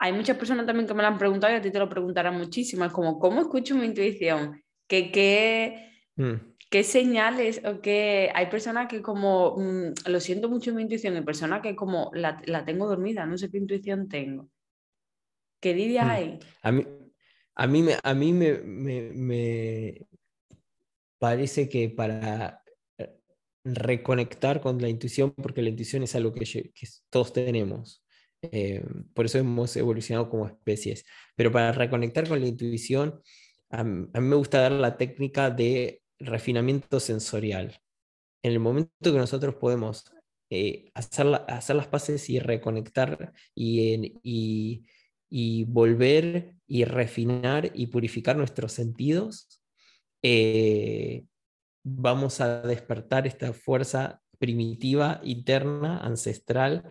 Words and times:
hay 0.03 0.11
muchas 0.11 0.35
personas 0.35 0.65
también 0.65 0.85
que 0.85 0.93
me 0.93 1.01
lo 1.01 1.07
han 1.07 1.17
preguntado 1.17 1.53
y 1.53 1.55
a 1.55 1.61
ti 1.61 1.71
te 1.71 1.79
lo 1.79 1.87
preguntarán 1.87 2.37
muchísimo. 2.37 2.83
Es 2.83 2.91
como, 2.91 3.17
¿cómo 3.19 3.39
escucho 3.39 3.73
mi 3.73 3.85
intuición? 3.85 4.61
¿Qué, 4.85 5.13
qué, 5.13 5.93
mm. 6.17 6.33
qué 6.69 6.83
señales 6.83 7.61
o 7.63 7.79
qué...? 7.79 8.29
Hay 8.35 8.47
personas 8.47 8.89
que 8.89 9.01
como, 9.01 9.55
mm, 9.55 9.93
lo 10.07 10.19
siento 10.19 10.49
mucho 10.49 10.73
mi 10.73 10.81
intuición, 10.81 11.15
y 11.15 11.21
personas 11.21 11.61
que 11.61 11.73
como 11.73 12.11
la, 12.13 12.41
la, 12.47 12.65
tengo 12.65 12.85
dormida, 12.85 13.25
no 13.25 13.37
sé 13.37 13.49
qué 13.49 13.59
intuición 13.59 14.09
tengo. 14.09 14.49
¿Qué 15.61 15.73
dirías 15.73 16.05
mm. 16.05 16.09
ahí? 16.09 16.39
A 16.63 16.71
mí, 16.73 16.85
a 17.55 17.67
mí, 17.67 17.81
me, 17.81 17.95
a 18.03 18.13
mí 18.13 18.33
me, 18.33 18.59
me 18.59 20.05
parece 21.17 21.69
que 21.69 21.87
para 21.87 22.61
eh, 22.97 23.21
reconectar 23.63 24.59
con 24.59 24.81
la 24.81 24.89
intuición, 24.89 25.31
porque 25.31 25.61
la 25.61 25.69
intuición 25.69 26.03
es 26.03 26.13
algo 26.13 26.33
que, 26.33 26.43
que 26.43 26.87
todos 27.09 27.31
tenemos. 27.31 28.02
Eh, 28.51 28.83
por 29.13 29.25
eso 29.25 29.37
hemos 29.37 29.75
evolucionado 29.77 30.29
como 30.29 30.47
especies. 30.47 31.05
Pero 31.35 31.51
para 31.51 31.71
reconectar 31.71 32.27
con 32.27 32.41
la 32.41 32.47
intuición, 32.47 33.21
a, 33.69 33.83
mí 33.83 34.07
me 34.19 34.35
gusta 34.35 34.61
dar 34.61 34.73
la 34.73 34.97
técnica 34.97 35.49
de 35.49 36.01
refinamiento 36.19 36.99
sensorial. 36.99 37.79
En 38.43 38.51
el 38.51 38.59
momento 38.59 38.91
que 39.01 39.17
nosotros 39.17 39.55
podemos 39.55 40.05
eh, 40.49 40.91
hacer, 40.93 41.25
las 41.25 41.87
paces 41.87 42.29
y 42.29 42.39
reconectar 42.39 43.33
y, 43.55 44.19
y, 45.29 45.63
volver 45.63 46.55
y 46.67 46.85
refinar 46.85 47.71
y 47.73 47.87
purificar 47.87 48.35
nuestros 48.35 48.73
sentidos, 48.73 49.61
eh, 50.21 51.25
vamos 51.83 52.41
a 52.41 52.61
despertar 52.61 53.25
esta 53.25 53.53
fuerza 53.53 54.21
primitiva, 54.37 55.21
interna, 55.23 55.99
ancestral, 55.99 56.83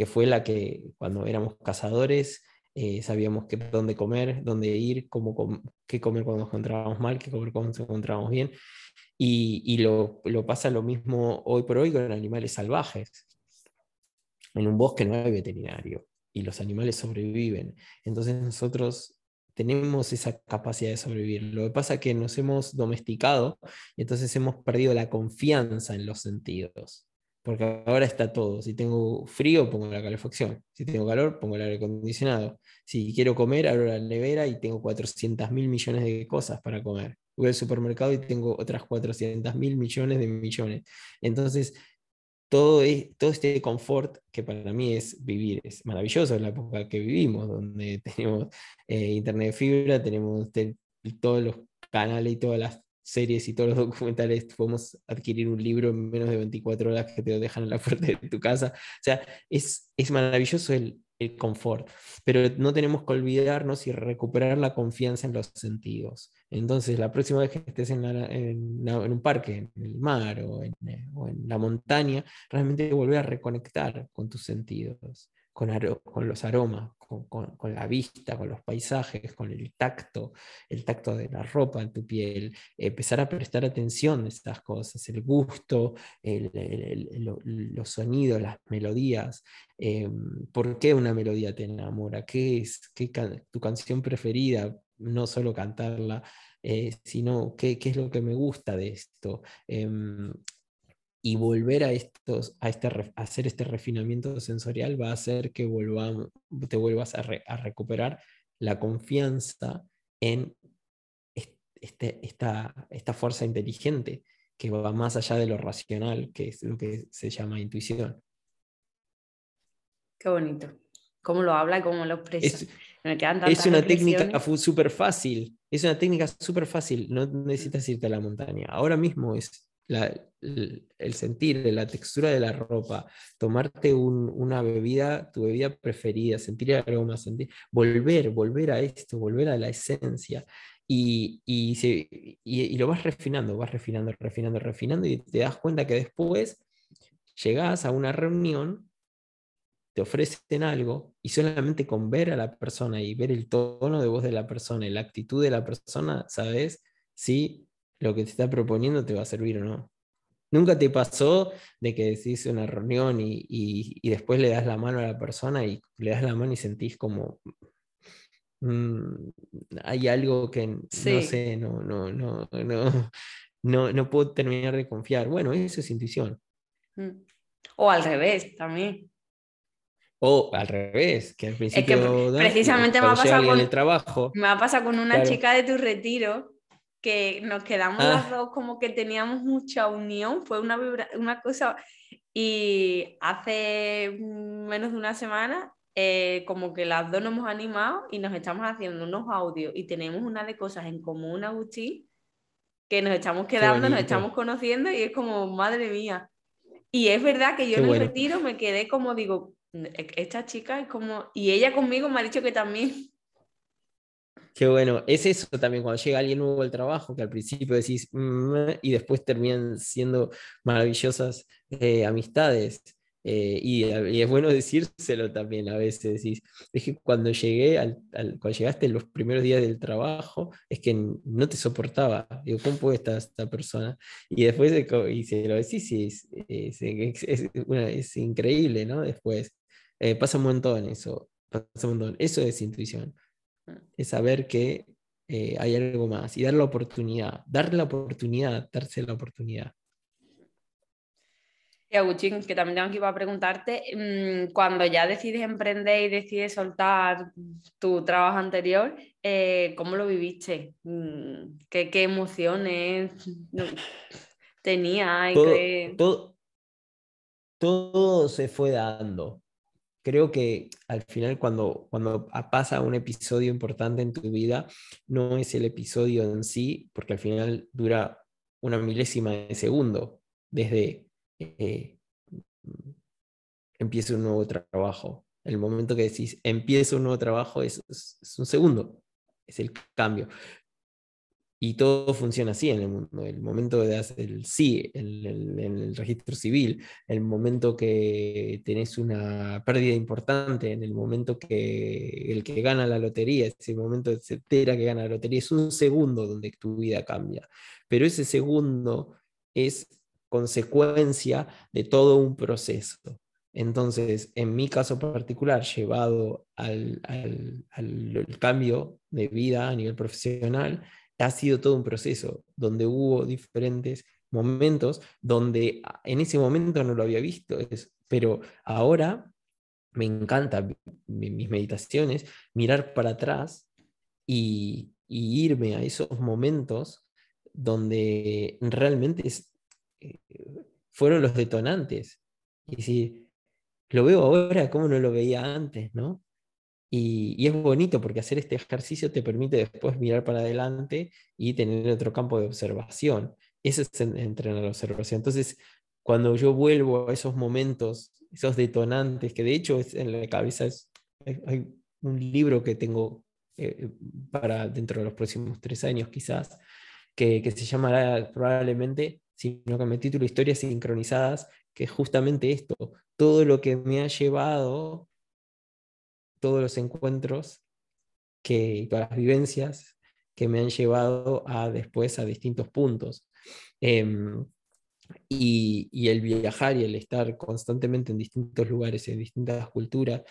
que 0.00 0.06
fue 0.06 0.24
la 0.24 0.42
que 0.42 0.82
cuando 0.96 1.26
éramos 1.26 1.58
cazadores 1.62 2.42
eh, 2.74 3.02
sabíamos 3.02 3.44
que, 3.44 3.58
dónde 3.58 3.94
comer, 3.94 4.42
dónde 4.42 4.68
ir, 4.68 5.10
cómo 5.10 5.60
qué 5.86 6.00
comer 6.00 6.24
cuando 6.24 6.44
nos 6.44 6.48
encontrábamos 6.48 6.98
mal, 7.00 7.18
qué 7.18 7.30
comer 7.30 7.52
cuando 7.52 7.68
nos 7.68 7.80
encontrábamos 7.80 8.30
bien. 8.30 8.50
Y, 9.18 9.62
y 9.66 9.76
lo, 9.76 10.22
lo, 10.24 10.46
pasa 10.46 10.70
lo 10.70 10.82
mismo 10.82 11.42
hoy 11.44 11.64
por 11.64 11.76
hoy 11.76 11.92
con 11.92 12.10
animales 12.12 12.52
salvajes. 12.54 13.26
En 14.54 14.66
un 14.66 14.78
bosque 14.78 15.04
no 15.04 15.16
hay 15.16 15.30
veterinario 15.32 16.06
y 16.32 16.40
los 16.40 16.62
animales 16.62 16.96
sobreviven. 16.96 17.76
Entonces 18.02 18.36
nosotros 18.36 19.20
tenemos 19.52 20.14
esa 20.14 20.40
capacidad 20.40 20.92
de 20.92 20.96
sobrevivir. 20.96 21.42
Lo 21.42 21.64
que 21.64 21.72
pasa 21.72 21.92
es 21.94 22.00
que 22.00 22.14
nos 22.14 22.38
hemos 22.38 22.74
domesticado 22.74 23.58
y 23.96 24.00
entonces 24.00 24.34
hemos 24.34 24.64
perdido 24.64 24.94
la 24.94 25.10
confianza 25.10 25.94
en 25.94 26.06
los 26.06 26.22
sentidos. 26.22 27.06
Porque 27.42 27.82
ahora 27.86 28.04
está 28.04 28.32
todo. 28.32 28.60
Si 28.60 28.74
tengo 28.74 29.26
frío, 29.26 29.70
pongo 29.70 29.86
la 29.86 30.02
calefacción. 30.02 30.62
Si 30.72 30.84
tengo 30.84 31.06
calor, 31.06 31.40
pongo 31.40 31.56
el 31.56 31.62
aire 31.62 31.76
acondicionado. 31.76 32.60
Si 32.84 33.14
quiero 33.14 33.34
comer, 33.34 33.68
abro 33.68 33.86
la 33.86 33.98
nevera 33.98 34.46
y 34.46 34.60
tengo 34.60 34.82
400 34.82 35.50
mil 35.50 35.68
millones 35.68 36.04
de 36.04 36.26
cosas 36.26 36.60
para 36.60 36.82
comer. 36.82 37.16
Voy 37.36 37.48
al 37.48 37.54
supermercado 37.54 38.12
y 38.12 38.18
tengo 38.18 38.56
otras 38.58 38.84
400 38.84 39.54
mil 39.54 39.76
millones 39.76 40.18
de 40.18 40.26
millones. 40.26 40.82
Entonces, 41.22 41.74
todo, 42.50 42.82
todo 43.16 43.30
este 43.30 43.62
confort 43.62 44.18
que 44.30 44.42
para 44.42 44.72
mí 44.72 44.94
es 44.94 45.24
vivir, 45.24 45.60
es 45.64 45.86
maravilloso 45.86 46.34
en 46.34 46.42
la 46.42 46.48
época 46.48 46.88
que 46.88 46.98
vivimos, 46.98 47.48
donde 47.48 48.02
tenemos 48.16 48.48
eh, 48.88 49.12
internet 49.12 49.48
de 49.48 49.52
fibra, 49.52 50.02
tenemos 50.02 50.48
todos 51.20 51.42
los 51.42 51.56
canales 51.90 52.32
y 52.34 52.36
todas 52.36 52.58
las 52.58 52.82
series 53.02 53.48
y 53.48 53.54
todos 53.54 53.70
los 53.70 53.78
documentales, 53.88 54.44
podemos 54.56 54.98
adquirir 55.06 55.48
un 55.48 55.62
libro 55.62 55.90
en 55.90 56.10
menos 56.10 56.28
de 56.28 56.36
24 56.36 56.90
horas 56.90 57.12
que 57.12 57.22
te 57.22 57.30
lo 57.32 57.40
dejan 57.40 57.64
en 57.64 57.70
la 57.70 57.78
puerta 57.82 58.06
de 58.06 58.16
tu 58.28 58.40
casa. 58.40 58.72
O 58.74 59.02
sea, 59.02 59.20
es, 59.48 59.90
es 59.96 60.10
maravilloso 60.10 60.72
el, 60.72 61.00
el 61.20 61.36
confort, 61.36 61.88
pero 62.24 62.40
no 62.56 62.72
tenemos 62.72 63.04
que 63.04 63.12
olvidarnos 63.12 63.86
y 63.86 63.92
recuperar 63.92 64.56
la 64.58 64.74
confianza 64.74 65.26
en 65.26 65.34
los 65.34 65.52
sentidos. 65.54 66.32
Entonces, 66.50 66.98
la 66.98 67.12
próxima 67.12 67.40
vez 67.40 67.50
que 67.50 67.62
estés 67.66 67.90
en, 67.90 68.04
un 68.04 69.22
parque, 69.22 69.56
en 69.76 69.84
el 69.84 69.98
mar 69.98 70.40
o 70.42 70.64
en, 70.64 70.74
o 71.14 71.28
en, 71.28 71.46
la 71.46 71.58
montaña, 71.58 72.24
realmente 72.48 72.92
volver 72.92 73.18
a 73.18 73.22
reconectar 73.22 74.08
con 74.12 74.30
tus 74.30 74.44
sentidos 74.44 75.30
con, 75.52 76.28
los 76.28 76.44
aromas, 76.44 76.92
con, 76.98 77.74
la 77.74 77.86
vista, 77.86 78.36
con 78.36 78.48
los 78.48 78.62
paisajes, 78.62 79.34
con 79.34 79.50
el 79.50 79.72
tacto, 79.76 80.32
el 80.68 80.84
tacto 80.84 81.16
de 81.16 81.28
la 81.28 81.42
ropa 81.42 81.82
en 81.82 81.92
tu 81.92 82.06
piel, 82.06 82.56
empezar 82.76 83.20
a 83.20 83.28
prestar 83.28 83.64
atención 83.64 84.24
a 84.24 84.28
estas 84.28 84.60
cosas, 84.62 85.08
el 85.08 85.22
gusto, 85.22 85.94
los 86.22 87.88
sonidos, 87.88 88.40
las 88.40 88.58
melodías. 88.66 89.42
Eh, 89.76 90.08
¿Por 90.52 90.78
qué 90.78 90.94
una 90.94 91.14
melodía 91.14 91.54
te 91.54 91.64
enamora? 91.64 92.24
¿Qué 92.24 92.58
es 92.58 92.80
tu 93.50 93.60
canción 93.60 94.02
preferida? 94.02 94.76
No 94.98 95.26
solo 95.26 95.52
cantarla, 95.54 96.22
eh, 96.62 96.94
sino 97.04 97.54
qué, 97.56 97.78
qué, 97.78 97.90
es 97.90 97.96
lo 97.96 98.10
que 98.10 98.20
me 98.20 98.34
gusta 98.34 98.76
de 98.76 98.88
esto. 98.88 99.42
Em, 99.66 100.32
y 101.22 101.36
volver 101.36 101.84
a, 101.84 101.92
estos, 101.92 102.56
a, 102.60 102.68
este, 102.68 103.12
hacer 103.16 103.46
este 103.46 103.64
refinamiento 103.64 104.40
sensorial 104.40 105.00
va 105.00 105.10
a 105.10 105.14
hacer 105.14 105.52
que 105.52 105.66
volvamos, 105.66 106.28
te 106.68 106.76
vuelvas 106.76 107.14
a, 107.14 107.22
recuperar 107.22 108.20
la 108.58 108.78
confianza 108.78 109.84
en 110.20 110.54
este, 111.34 112.20
esta, 112.22 112.74
esta 112.90 113.12
fuerza 113.12 113.44
inteligente 113.44 114.22
que 114.56 114.70
va 114.70 114.92
más 114.92 115.16
allá 115.16 115.36
de 115.36 115.46
lo 115.46 115.56
racional, 115.56 116.30
que 116.34 116.48
es 116.48 116.62
lo 116.62 116.76
que 116.76 117.06
se 117.10 117.30
llama 117.30 117.60
intuición. 117.60 118.22
Qué 120.18 120.28
bonito. 120.28 120.70
Cómo 121.22 121.42
lo 121.42 121.52
habla 121.54 121.78
y 121.78 121.82
cómo 121.82 122.04
lo 122.04 122.16
expresa. 122.16 122.66
Es, 123.46 123.66
una 123.66 123.86
técnica 123.86 124.38
súper 124.56 124.90
fácil. 124.90 125.58
Es 125.70 125.84
una 125.84 125.98
técnica 125.98 126.26
súper 126.26 126.66
fácil. 126.66 127.06
No 127.08 127.24
necesitas 127.26 127.88
irte 127.88 128.06
a 128.06 128.10
la 128.10 128.20
montaña. 128.20 128.66
Ahora 128.68 128.98
mismo 128.98 129.34
es 129.34 129.69
el, 129.90 131.14
sentir, 131.14 131.66
la 131.72 131.86
textura 131.86 132.30
de 132.30 132.40
la 132.40 132.52
ropa, 132.52 133.06
tomarte 133.38 133.92
una 133.92 134.62
bebida, 134.62 135.30
tu 135.32 135.44
bebida 135.44 135.74
preferida, 135.74 136.38
sentir 136.38 136.72
el 136.72 136.84
aroma, 136.86 137.16
sentir, 137.16 137.50
volver, 137.70 138.30
volver 138.30 138.70
a 138.70 138.80
esto, 138.80 139.18
volver 139.18 139.48
a 139.48 139.56
la 139.56 139.68
esencia. 139.68 140.44
Y, 140.86 141.40
y, 141.44 142.76
lo 142.76 142.86
vas 142.88 143.04
refinando, 143.04 143.56
vas 143.56 143.70
refinando, 143.70 144.12
refinando, 144.18 144.58
refinando 144.58 145.06
y 145.06 145.18
te 145.18 145.38
das 145.38 145.56
cuenta 145.58 145.86
que 145.86 145.94
después 145.94 146.60
llegas 147.42 147.84
a 147.84 147.92
una 147.92 148.12
reunión, 148.12 148.90
te 149.92 150.02
ofrecen 150.02 150.62
algo 150.62 151.14
y 151.22 151.30
solamente 151.30 151.86
con 151.86 152.10
ver 152.10 152.32
a 152.32 152.36
la 152.36 152.56
persona 152.56 153.00
y 153.02 153.14
ver 153.14 153.32
el 153.32 153.48
tono 153.48 154.00
de 154.00 154.08
voz 154.08 154.22
de 154.22 154.32
la 154.32 154.46
persona 154.46 154.86
y 154.86 154.90
la 154.90 155.00
actitud 155.00 155.42
de 155.42 155.50
la 155.50 155.64
persona, 155.64 156.24
sabes 156.28 156.82
si 157.14 157.69
lo 158.00 158.14
que 158.14 158.24
te 158.24 158.30
está 158.30 158.48
proponiendo 158.48 159.04
te 159.04 159.14
va 159.14 159.22
a 159.22 159.26
servir 159.26 159.58
o 159.58 159.64
no. 159.64 159.90
¿Nunca 160.52 160.76
te 160.76 160.90
pasó 160.90 161.52
de 161.80 161.94
que 161.94 162.04
decís 162.06 162.46
una 162.46 162.66
reunión 162.66 163.18
y, 163.20 164.00
después 164.02 164.40
le 164.40 164.48
das 164.48 164.66
la 164.66 164.76
mano 164.76 164.98
a 164.98 165.02
la 165.02 165.18
persona 165.18 165.64
y 165.64 165.80
le 165.98 166.10
das 166.10 166.24
la 166.24 166.34
mano 166.34 166.52
y 166.52 166.56
sentís 166.56 166.96
como 166.96 167.38
mm, 168.60 169.28
hay 169.84 170.08
algo 170.08 170.50
que 170.50 170.66
no 170.66 170.82
sé, 170.90 171.56
no, 171.56 171.82
no, 171.82 172.10
no, 172.10 172.48
no, 172.50 173.10
no, 173.62 173.92
no 173.92 174.10
puedo 174.10 174.32
terminar 174.32 174.74
de 174.74 174.88
confiar? 174.88 175.28
Bueno, 175.28 175.52
eso 175.52 175.80
es 175.80 175.90
intuición. 175.90 176.40
Mm. 176.96 177.22
O 177.76 177.90
al 177.90 178.02
revés 178.02 178.56
también. 178.56 179.08
O 180.18 180.50
al 180.52 180.66
revés, 180.66 181.34
que 181.34 181.46
al 181.46 181.54
principio. 181.54 182.32
precisamente 182.36 183.00
me 183.00 183.06
ha 183.06 183.14
pasado 183.14 183.46
con 183.46 183.60
el 183.60 183.70
trabajo. 183.70 184.32
Me 184.34 184.48
ha 184.48 184.58
pasado 184.58 184.84
con 184.84 184.98
una 184.98 185.22
chica 185.22 185.54
de 185.54 185.62
tu 185.62 185.78
retiro 185.78 186.59
que 187.00 187.40
nos 187.42 187.64
quedamos 187.64 188.04
las 188.04 188.26
ah. 188.26 188.36
dos 188.36 188.50
como 188.50 188.78
que 188.78 188.90
teníamos 188.90 189.42
mucha 189.42 189.88
unión, 189.88 190.44
fue 190.44 190.60
una, 190.60 190.78
una 191.16 191.40
cosa, 191.40 191.76
y 192.32 193.16
hace 193.20 194.16
menos 194.20 194.92
de 194.92 194.98
una 194.98 195.14
semana 195.14 195.72
eh, 195.96 196.44
como 196.46 196.72
que 196.72 196.84
las 196.84 197.10
dos 197.10 197.20
nos 197.22 197.32
hemos 197.32 197.48
animado 197.48 198.06
y 198.10 198.20
nos 198.20 198.32
estamos 198.32 198.64
haciendo 198.64 199.04
unos 199.04 199.26
audios 199.28 199.72
y 199.74 199.86
tenemos 199.86 200.22
una 200.22 200.44
de 200.44 200.56
cosas 200.56 200.86
en 200.86 201.02
común, 201.02 201.42
Agustín, 201.42 202.08
que 202.88 203.02
nos 203.02 203.12
estamos 203.12 203.46
quedando, 203.46 203.88
nos 203.88 204.00
estamos 204.00 204.32
conociendo 204.32 204.90
y 204.90 205.02
es 205.02 205.12
como, 205.12 205.48
madre 205.48 205.90
mía. 205.90 206.30
Y 206.92 207.08
es 207.08 207.22
verdad 207.22 207.56
que 207.56 207.68
yo 207.68 207.78
en 207.78 207.88
el 207.88 207.98
retiro 207.98 208.40
me 208.40 208.56
quedé 208.56 208.88
como, 208.88 209.14
digo, 209.14 209.54
e-, 209.72 210.06
esta 210.16 210.44
chica 210.44 210.80
es 210.80 210.88
como, 210.88 211.30
y 211.34 211.50
ella 211.50 211.74
conmigo 211.74 212.08
me 212.08 212.20
ha 212.20 212.22
dicho 212.24 212.42
que 212.42 212.52
también 212.52 213.09
Qué 214.54 214.66
bueno, 214.66 215.04
es 215.06 215.26
eso 215.26 215.46
también 215.58 215.82
cuando 215.82 216.02
llega 216.02 216.18
alguien 216.18 216.38
nuevo 216.38 216.62
al 216.62 216.70
trabajo, 216.70 217.14
que 217.14 217.22
al 217.22 217.30
principio 217.30 217.76
decís, 217.76 218.08
mm", 218.12 218.78
y 218.82 218.92
después 218.92 219.24
terminan 219.24 219.78
siendo 219.78 220.30
maravillosas 220.64 221.46
eh, 221.70 222.04
amistades. 222.04 222.82
Eh, 223.22 223.60
y, 223.62 223.84
es 223.84 224.28
bueno 224.28 224.48
decírselo 224.48 225.30
también 225.32 225.68
a 225.68 225.76
veces, 225.76 226.14
decís, 226.22 226.42
es 226.72 226.84
que 226.84 226.96
cuando 226.96 227.30
llegué, 227.30 227.78
al, 227.78 228.02
cuando 228.12 228.50
llegaste 228.50 228.88
los 228.88 229.04
primeros 229.04 229.42
días 229.42 229.60
del 229.62 229.78
trabajo, 229.78 230.52
es 230.68 230.80
que 230.80 230.94
no 230.94 231.48
te 231.48 231.56
soportaba, 231.56 232.26
digo, 232.44 232.58
¿cómo 232.62 232.76
puede 232.78 232.96
estar 232.96 233.18
esta 233.18 233.48
persona? 233.48 233.96
Y 234.30 234.44
después 234.44 234.72
y 235.10 235.24
se 235.24 235.48
lo 235.48 235.54
decís, 235.54 235.90
es, 235.92 236.28
es, 236.82 238.16
increíble, 238.16 238.86
¿no? 238.86 239.02
Después, 239.02 239.52
eh, 239.98 240.16
pasa 240.16 240.38
un 240.38 240.44
montón 240.44 240.88
eso, 240.88 241.28
pasa 241.50 241.88
un 241.88 241.98
montón, 241.98 242.16
eso 242.18 242.42
es 242.42 242.60
intuición 242.62 243.14
es 243.96 244.08
saber 244.08 244.46
que 244.46 244.86
eh, 245.28 245.56
hay 245.60 245.76
algo 245.76 246.08
más 246.08 246.36
y 246.36 246.42
dar 246.42 246.54
la 246.54 246.64
oportunidad, 246.64 247.44
darle 247.46 247.76
la 247.76 247.84
oportunidad, 247.84 248.68
darse 248.72 249.02
la 249.02 249.12
oportunidad. 249.12 249.72
Y 251.92 251.96
Agustín, 251.96 252.40
que 252.42 252.54
también 252.54 252.76
tengo 252.76 252.88
aquí 252.88 252.98
para 253.00 253.14
preguntarte, 253.14 253.82
mm, 253.94 254.52
cuando 254.52 254.86
ya 254.86 255.08
decides 255.08 255.42
emprender 255.42 256.02
y 256.02 256.08
decides 256.08 256.54
soltar 256.54 257.32
tu 257.80 258.04
trabajo 258.04 258.38
anterior, 258.38 258.94
eh, 259.22 259.74
¿cómo 259.76 259.96
lo 259.96 260.06
viviste? 260.06 260.74
Mm, 260.84 261.58
¿Qué, 261.68 261.90
qué 261.90 262.04
emociones 262.04 263.12
tenía? 264.62 265.32
todo, 265.96 266.36
todo 267.58 268.28
se 268.28 268.48
fue 268.48 268.70
dando 268.70 269.42
creo 270.02 270.30
que 270.30 270.70
al 270.88 271.02
final 271.02 271.38
cuando, 271.38 271.88
cuando 271.90 272.28
pasa 272.50 272.80
un 272.80 272.94
episodio 272.94 273.50
importante 273.50 274.02
en 274.02 274.12
tu 274.12 274.30
vida, 274.30 274.66
no 275.06 275.36
es 275.36 275.54
el 275.54 275.64
episodio 275.64 276.22
en 276.24 276.44
sí, 276.44 276.90
porque 276.92 277.14
al 277.14 277.18
final 277.18 277.68
dura 277.72 278.24
una 278.62 278.78
milésima 278.78 279.30
de 279.30 279.54
segundo 279.54 280.20
desde 280.50 281.06
eh, 281.38 281.96
empieza 283.78 284.14
un 284.14 284.22
nuevo 284.22 284.46
trabajo. 284.46 285.26
El 285.44 285.58
momento 285.58 285.96
que 285.96 286.02
decís 286.02 286.38
empieza 286.42 286.96
un 286.96 287.04
nuevo 287.04 287.18
trabajo 287.18 287.62
es, 287.62 287.82
un 288.38 288.46
segundo, 288.46 289.02
es 289.46 289.58
el 289.60 289.72
cambio. 289.94 290.28
Y 291.62 291.74
todo 291.74 292.14
funciona 292.14 292.52
así 292.52 292.70
en 292.70 292.80
el 292.80 292.88
mundo. 292.88 293.26
El 293.26 293.40
momento 293.40 293.82
de 293.82 293.98
hacer 293.98 294.20
el 294.20 294.46
sí 294.46 294.90
en 294.94 295.58
el, 295.60 295.94
registro 295.94 296.34
civil, 296.34 296.82
el 297.06 297.20
momento 297.20 297.76
que 297.76 298.62
tenés 298.64 298.96
una 298.96 299.62
pérdida 299.64 299.94
importante, 299.94 300.72
en 300.72 300.82
el 300.82 300.94
momento 300.94 301.38
que 301.38 302.32
el 302.32 302.42
que 302.42 302.62
gana 302.62 302.86
la 302.86 302.98
lotería, 302.98 303.46
ese 303.46 303.74
momento 303.74 304.10
entera 304.10 304.74
que 304.74 304.84
gana 304.84 305.02
la 305.02 305.10
lotería, 305.10 305.38
es 305.38 305.52
un 305.52 305.70
segundo 305.70 306.26
donde 306.26 306.50
tu 306.58 306.76
vida 306.76 307.04
cambia. 307.04 307.46
Pero 307.88 308.06
ese 308.06 308.24
segundo 308.24 309.14
es 309.54 309.86
consecuencia 310.30 311.46
de 311.72 311.84
todo 311.84 312.16
un 312.16 312.36
proceso. 312.36 312.98
Entonces, 313.52 314.32
en 314.34 314.54
mi 314.54 314.68
caso 314.68 314.98
particular, 314.98 315.62
llevado 315.62 316.46
al, 316.56 317.00
al, 317.02 318.26
cambio 318.38 319.00
de 319.10 319.28
vida 319.28 319.68
a 319.68 319.74
nivel 319.74 319.96
profesional, 319.96 320.84
ha 321.22 321.30
sido 321.30 321.60
todo 321.60 321.76
un 321.76 321.84
proceso 321.84 322.44
donde 322.56 322.86
hubo 322.86 323.24
diferentes 323.24 324.04
momentos 324.30 325.00
donde 325.20 325.82
en 326.04 326.20
ese 326.20 326.38
momento 326.38 326.84
no 326.84 326.94
lo 326.94 327.02
había 327.02 327.20
visto, 327.20 327.58
pero 328.08 328.40
ahora 328.64 329.30
me 329.92 330.04
encanta 330.04 330.66
mis 331.06 331.50
meditaciones, 331.50 332.26
mirar 332.54 332.94
para 332.94 333.10
atrás 333.10 333.68
y, 334.26 334.92
irme 335.12 335.74
a 335.74 335.82
esos 335.82 336.08
momentos 336.20 337.04
donde 337.52 338.58
realmente 338.60 339.24
eh, 340.00 340.20
fueron 340.92 341.20
los 341.20 341.34
detonantes. 341.34 342.20
Y 342.68 342.76
decir, 342.76 343.26
lo 343.88 344.04
veo 344.04 344.20
ahora 344.22 344.70
como 344.70 344.86
no 344.86 345.00
lo 345.00 345.10
veía 345.10 345.52
antes, 345.52 345.92
¿no? 345.94 346.22
Y, 346.90 347.46
es 347.46 347.54
bonito 347.54 348.00
porque 348.00 348.20
hacer 348.20 348.38
este 348.38 348.56
ejercicio 348.56 349.12
te 349.12 349.22
permite 349.22 349.56
después 349.56 349.96
mirar 349.98 350.24
para 350.24 350.40
adelante 350.40 351.12
y 351.36 351.54
tener 351.54 351.88
otro 351.90 352.12
campo 352.12 352.40
de 352.40 352.46
observación. 352.46 353.34
Eso 353.62 353.82
es 353.82 354.00
entrenar 354.00 354.62
la 354.62 354.68
observación. 354.68 355.20
Entonces, 355.20 355.56
cuando 356.02 356.34
yo 356.34 356.52
vuelvo 356.52 357.08
a 357.08 357.12
esos 357.12 357.36
momentos, 357.36 358.12
esos 358.32 358.56
detonantes, 358.56 359.32
que 359.32 359.44
de 359.44 359.54
hecho 359.54 359.78
es, 359.78 359.94
en 359.94 360.12
la 360.12 360.26
cabeza 360.28 360.66
es, 360.66 360.90
hay 361.46 361.66
un 362.02 362.18
libro 362.18 362.64
que 362.64 362.74
tengo 362.74 363.22
eh, 363.56 363.90
para 364.30 364.68
dentro 364.68 365.00
de 365.00 365.04
los 365.04 365.14
próximos 365.14 365.60
tres 365.60 365.84
años 365.84 366.08
quizás, 366.08 366.58
que, 367.14 367.42
que 367.42 367.50
se 367.52 367.64
llamará 367.64 368.32
probablemente, 368.32 369.20
si 369.36 369.62
no 369.66 369.78
cambia 369.78 369.94
el 369.94 370.00
título, 370.00 370.24
Historias 370.24 370.58
sincronizadas, 370.58 371.48
que 371.74 371.84
es 371.84 371.90
justamente 371.90 372.50
esto, 372.50 372.74
todo 373.16 373.44
lo 373.44 373.60
que 373.60 373.76
me 373.76 374.00
ha 374.00 374.06
llevado 374.06 375.09
todos 376.40 376.62
los 376.62 376.76
encuentros 376.78 377.62
que, 378.42 378.86
todas 378.90 379.10
las 379.10 379.18
vivencias 379.18 379.96
que 380.34 380.48
me 380.48 380.60
han 380.60 380.70
llevado 380.70 381.44
a 381.46 381.70
después 381.70 382.18
a 382.18 382.24
distintos 382.24 382.68
puntos. 382.68 383.26
Em, 383.80 384.44
y, 385.28 386.08
el 386.08 386.20
viajar 386.20 386.76
y 386.76 386.84
el 386.84 386.94
estar 386.94 387.36
constantemente 387.36 388.12
en 388.12 388.18
distintos 388.18 388.68
lugares, 388.68 389.08
en 389.08 389.18
distintas 389.18 389.68
culturas, 389.70 390.22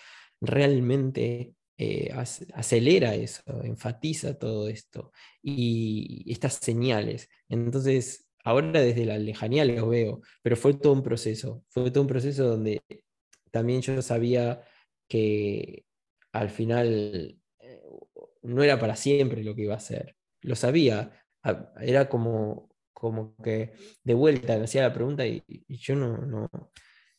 realmente 0.41 1.53
eh, 1.77 2.11
acelera 2.53 3.15
eso, 3.15 3.43
enfatiza 3.63 4.37
todo 4.37 4.67
esto 4.69 5.11
y 5.41 6.25
estas 6.31 6.55
señales. 6.55 7.29
Entonces, 7.49 8.27
ahora 8.43 8.81
desde 8.81 9.05
la 9.05 9.17
lejanía 9.17 9.65
lo 9.65 9.89
veo, 9.89 10.21
pero 10.41 10.55
fue 10.57 10.73
todo 10.73 10.93
un 10.93 11.03
proceso, 11.03 11.63
fue 11.69 11.91
todo 11.91 12.03
un 12.03 12.07
proceso 12.07 12.45
donde 12.47 12.81
también 13.51 13.81
yo 13.81 14.01
sabía 14.01 14.61
que 15.07 15.85
al 16.31 16.49
final 16.49 17.37
eh, 17.59 17.81
no 18.43 18.63
era 18.63 18.79
para 18.79 18.95
siempre 18.95 19.43
lo 19.43 19.55
que 19.55 19.63
iba 19.63 19.75
a 19.75 19.79
ser. 19.79 20.15
Lo 20.41 20.55
sabía, 20.55 21.11
era 21.81 22.09
como, 22.09 22.69
como 22.93 23.35
que 23.37 23.71
de 24.03 24.13
vuelta 24.13 24.57
me 24.57 24.65
hacía 24.65 24.83
la 24.83 24.93
pregunta 24.93 25.25
y, 25.25 25.43
yo 25.67 25.95
no, 25.95 26.17
no, 26.17 26.49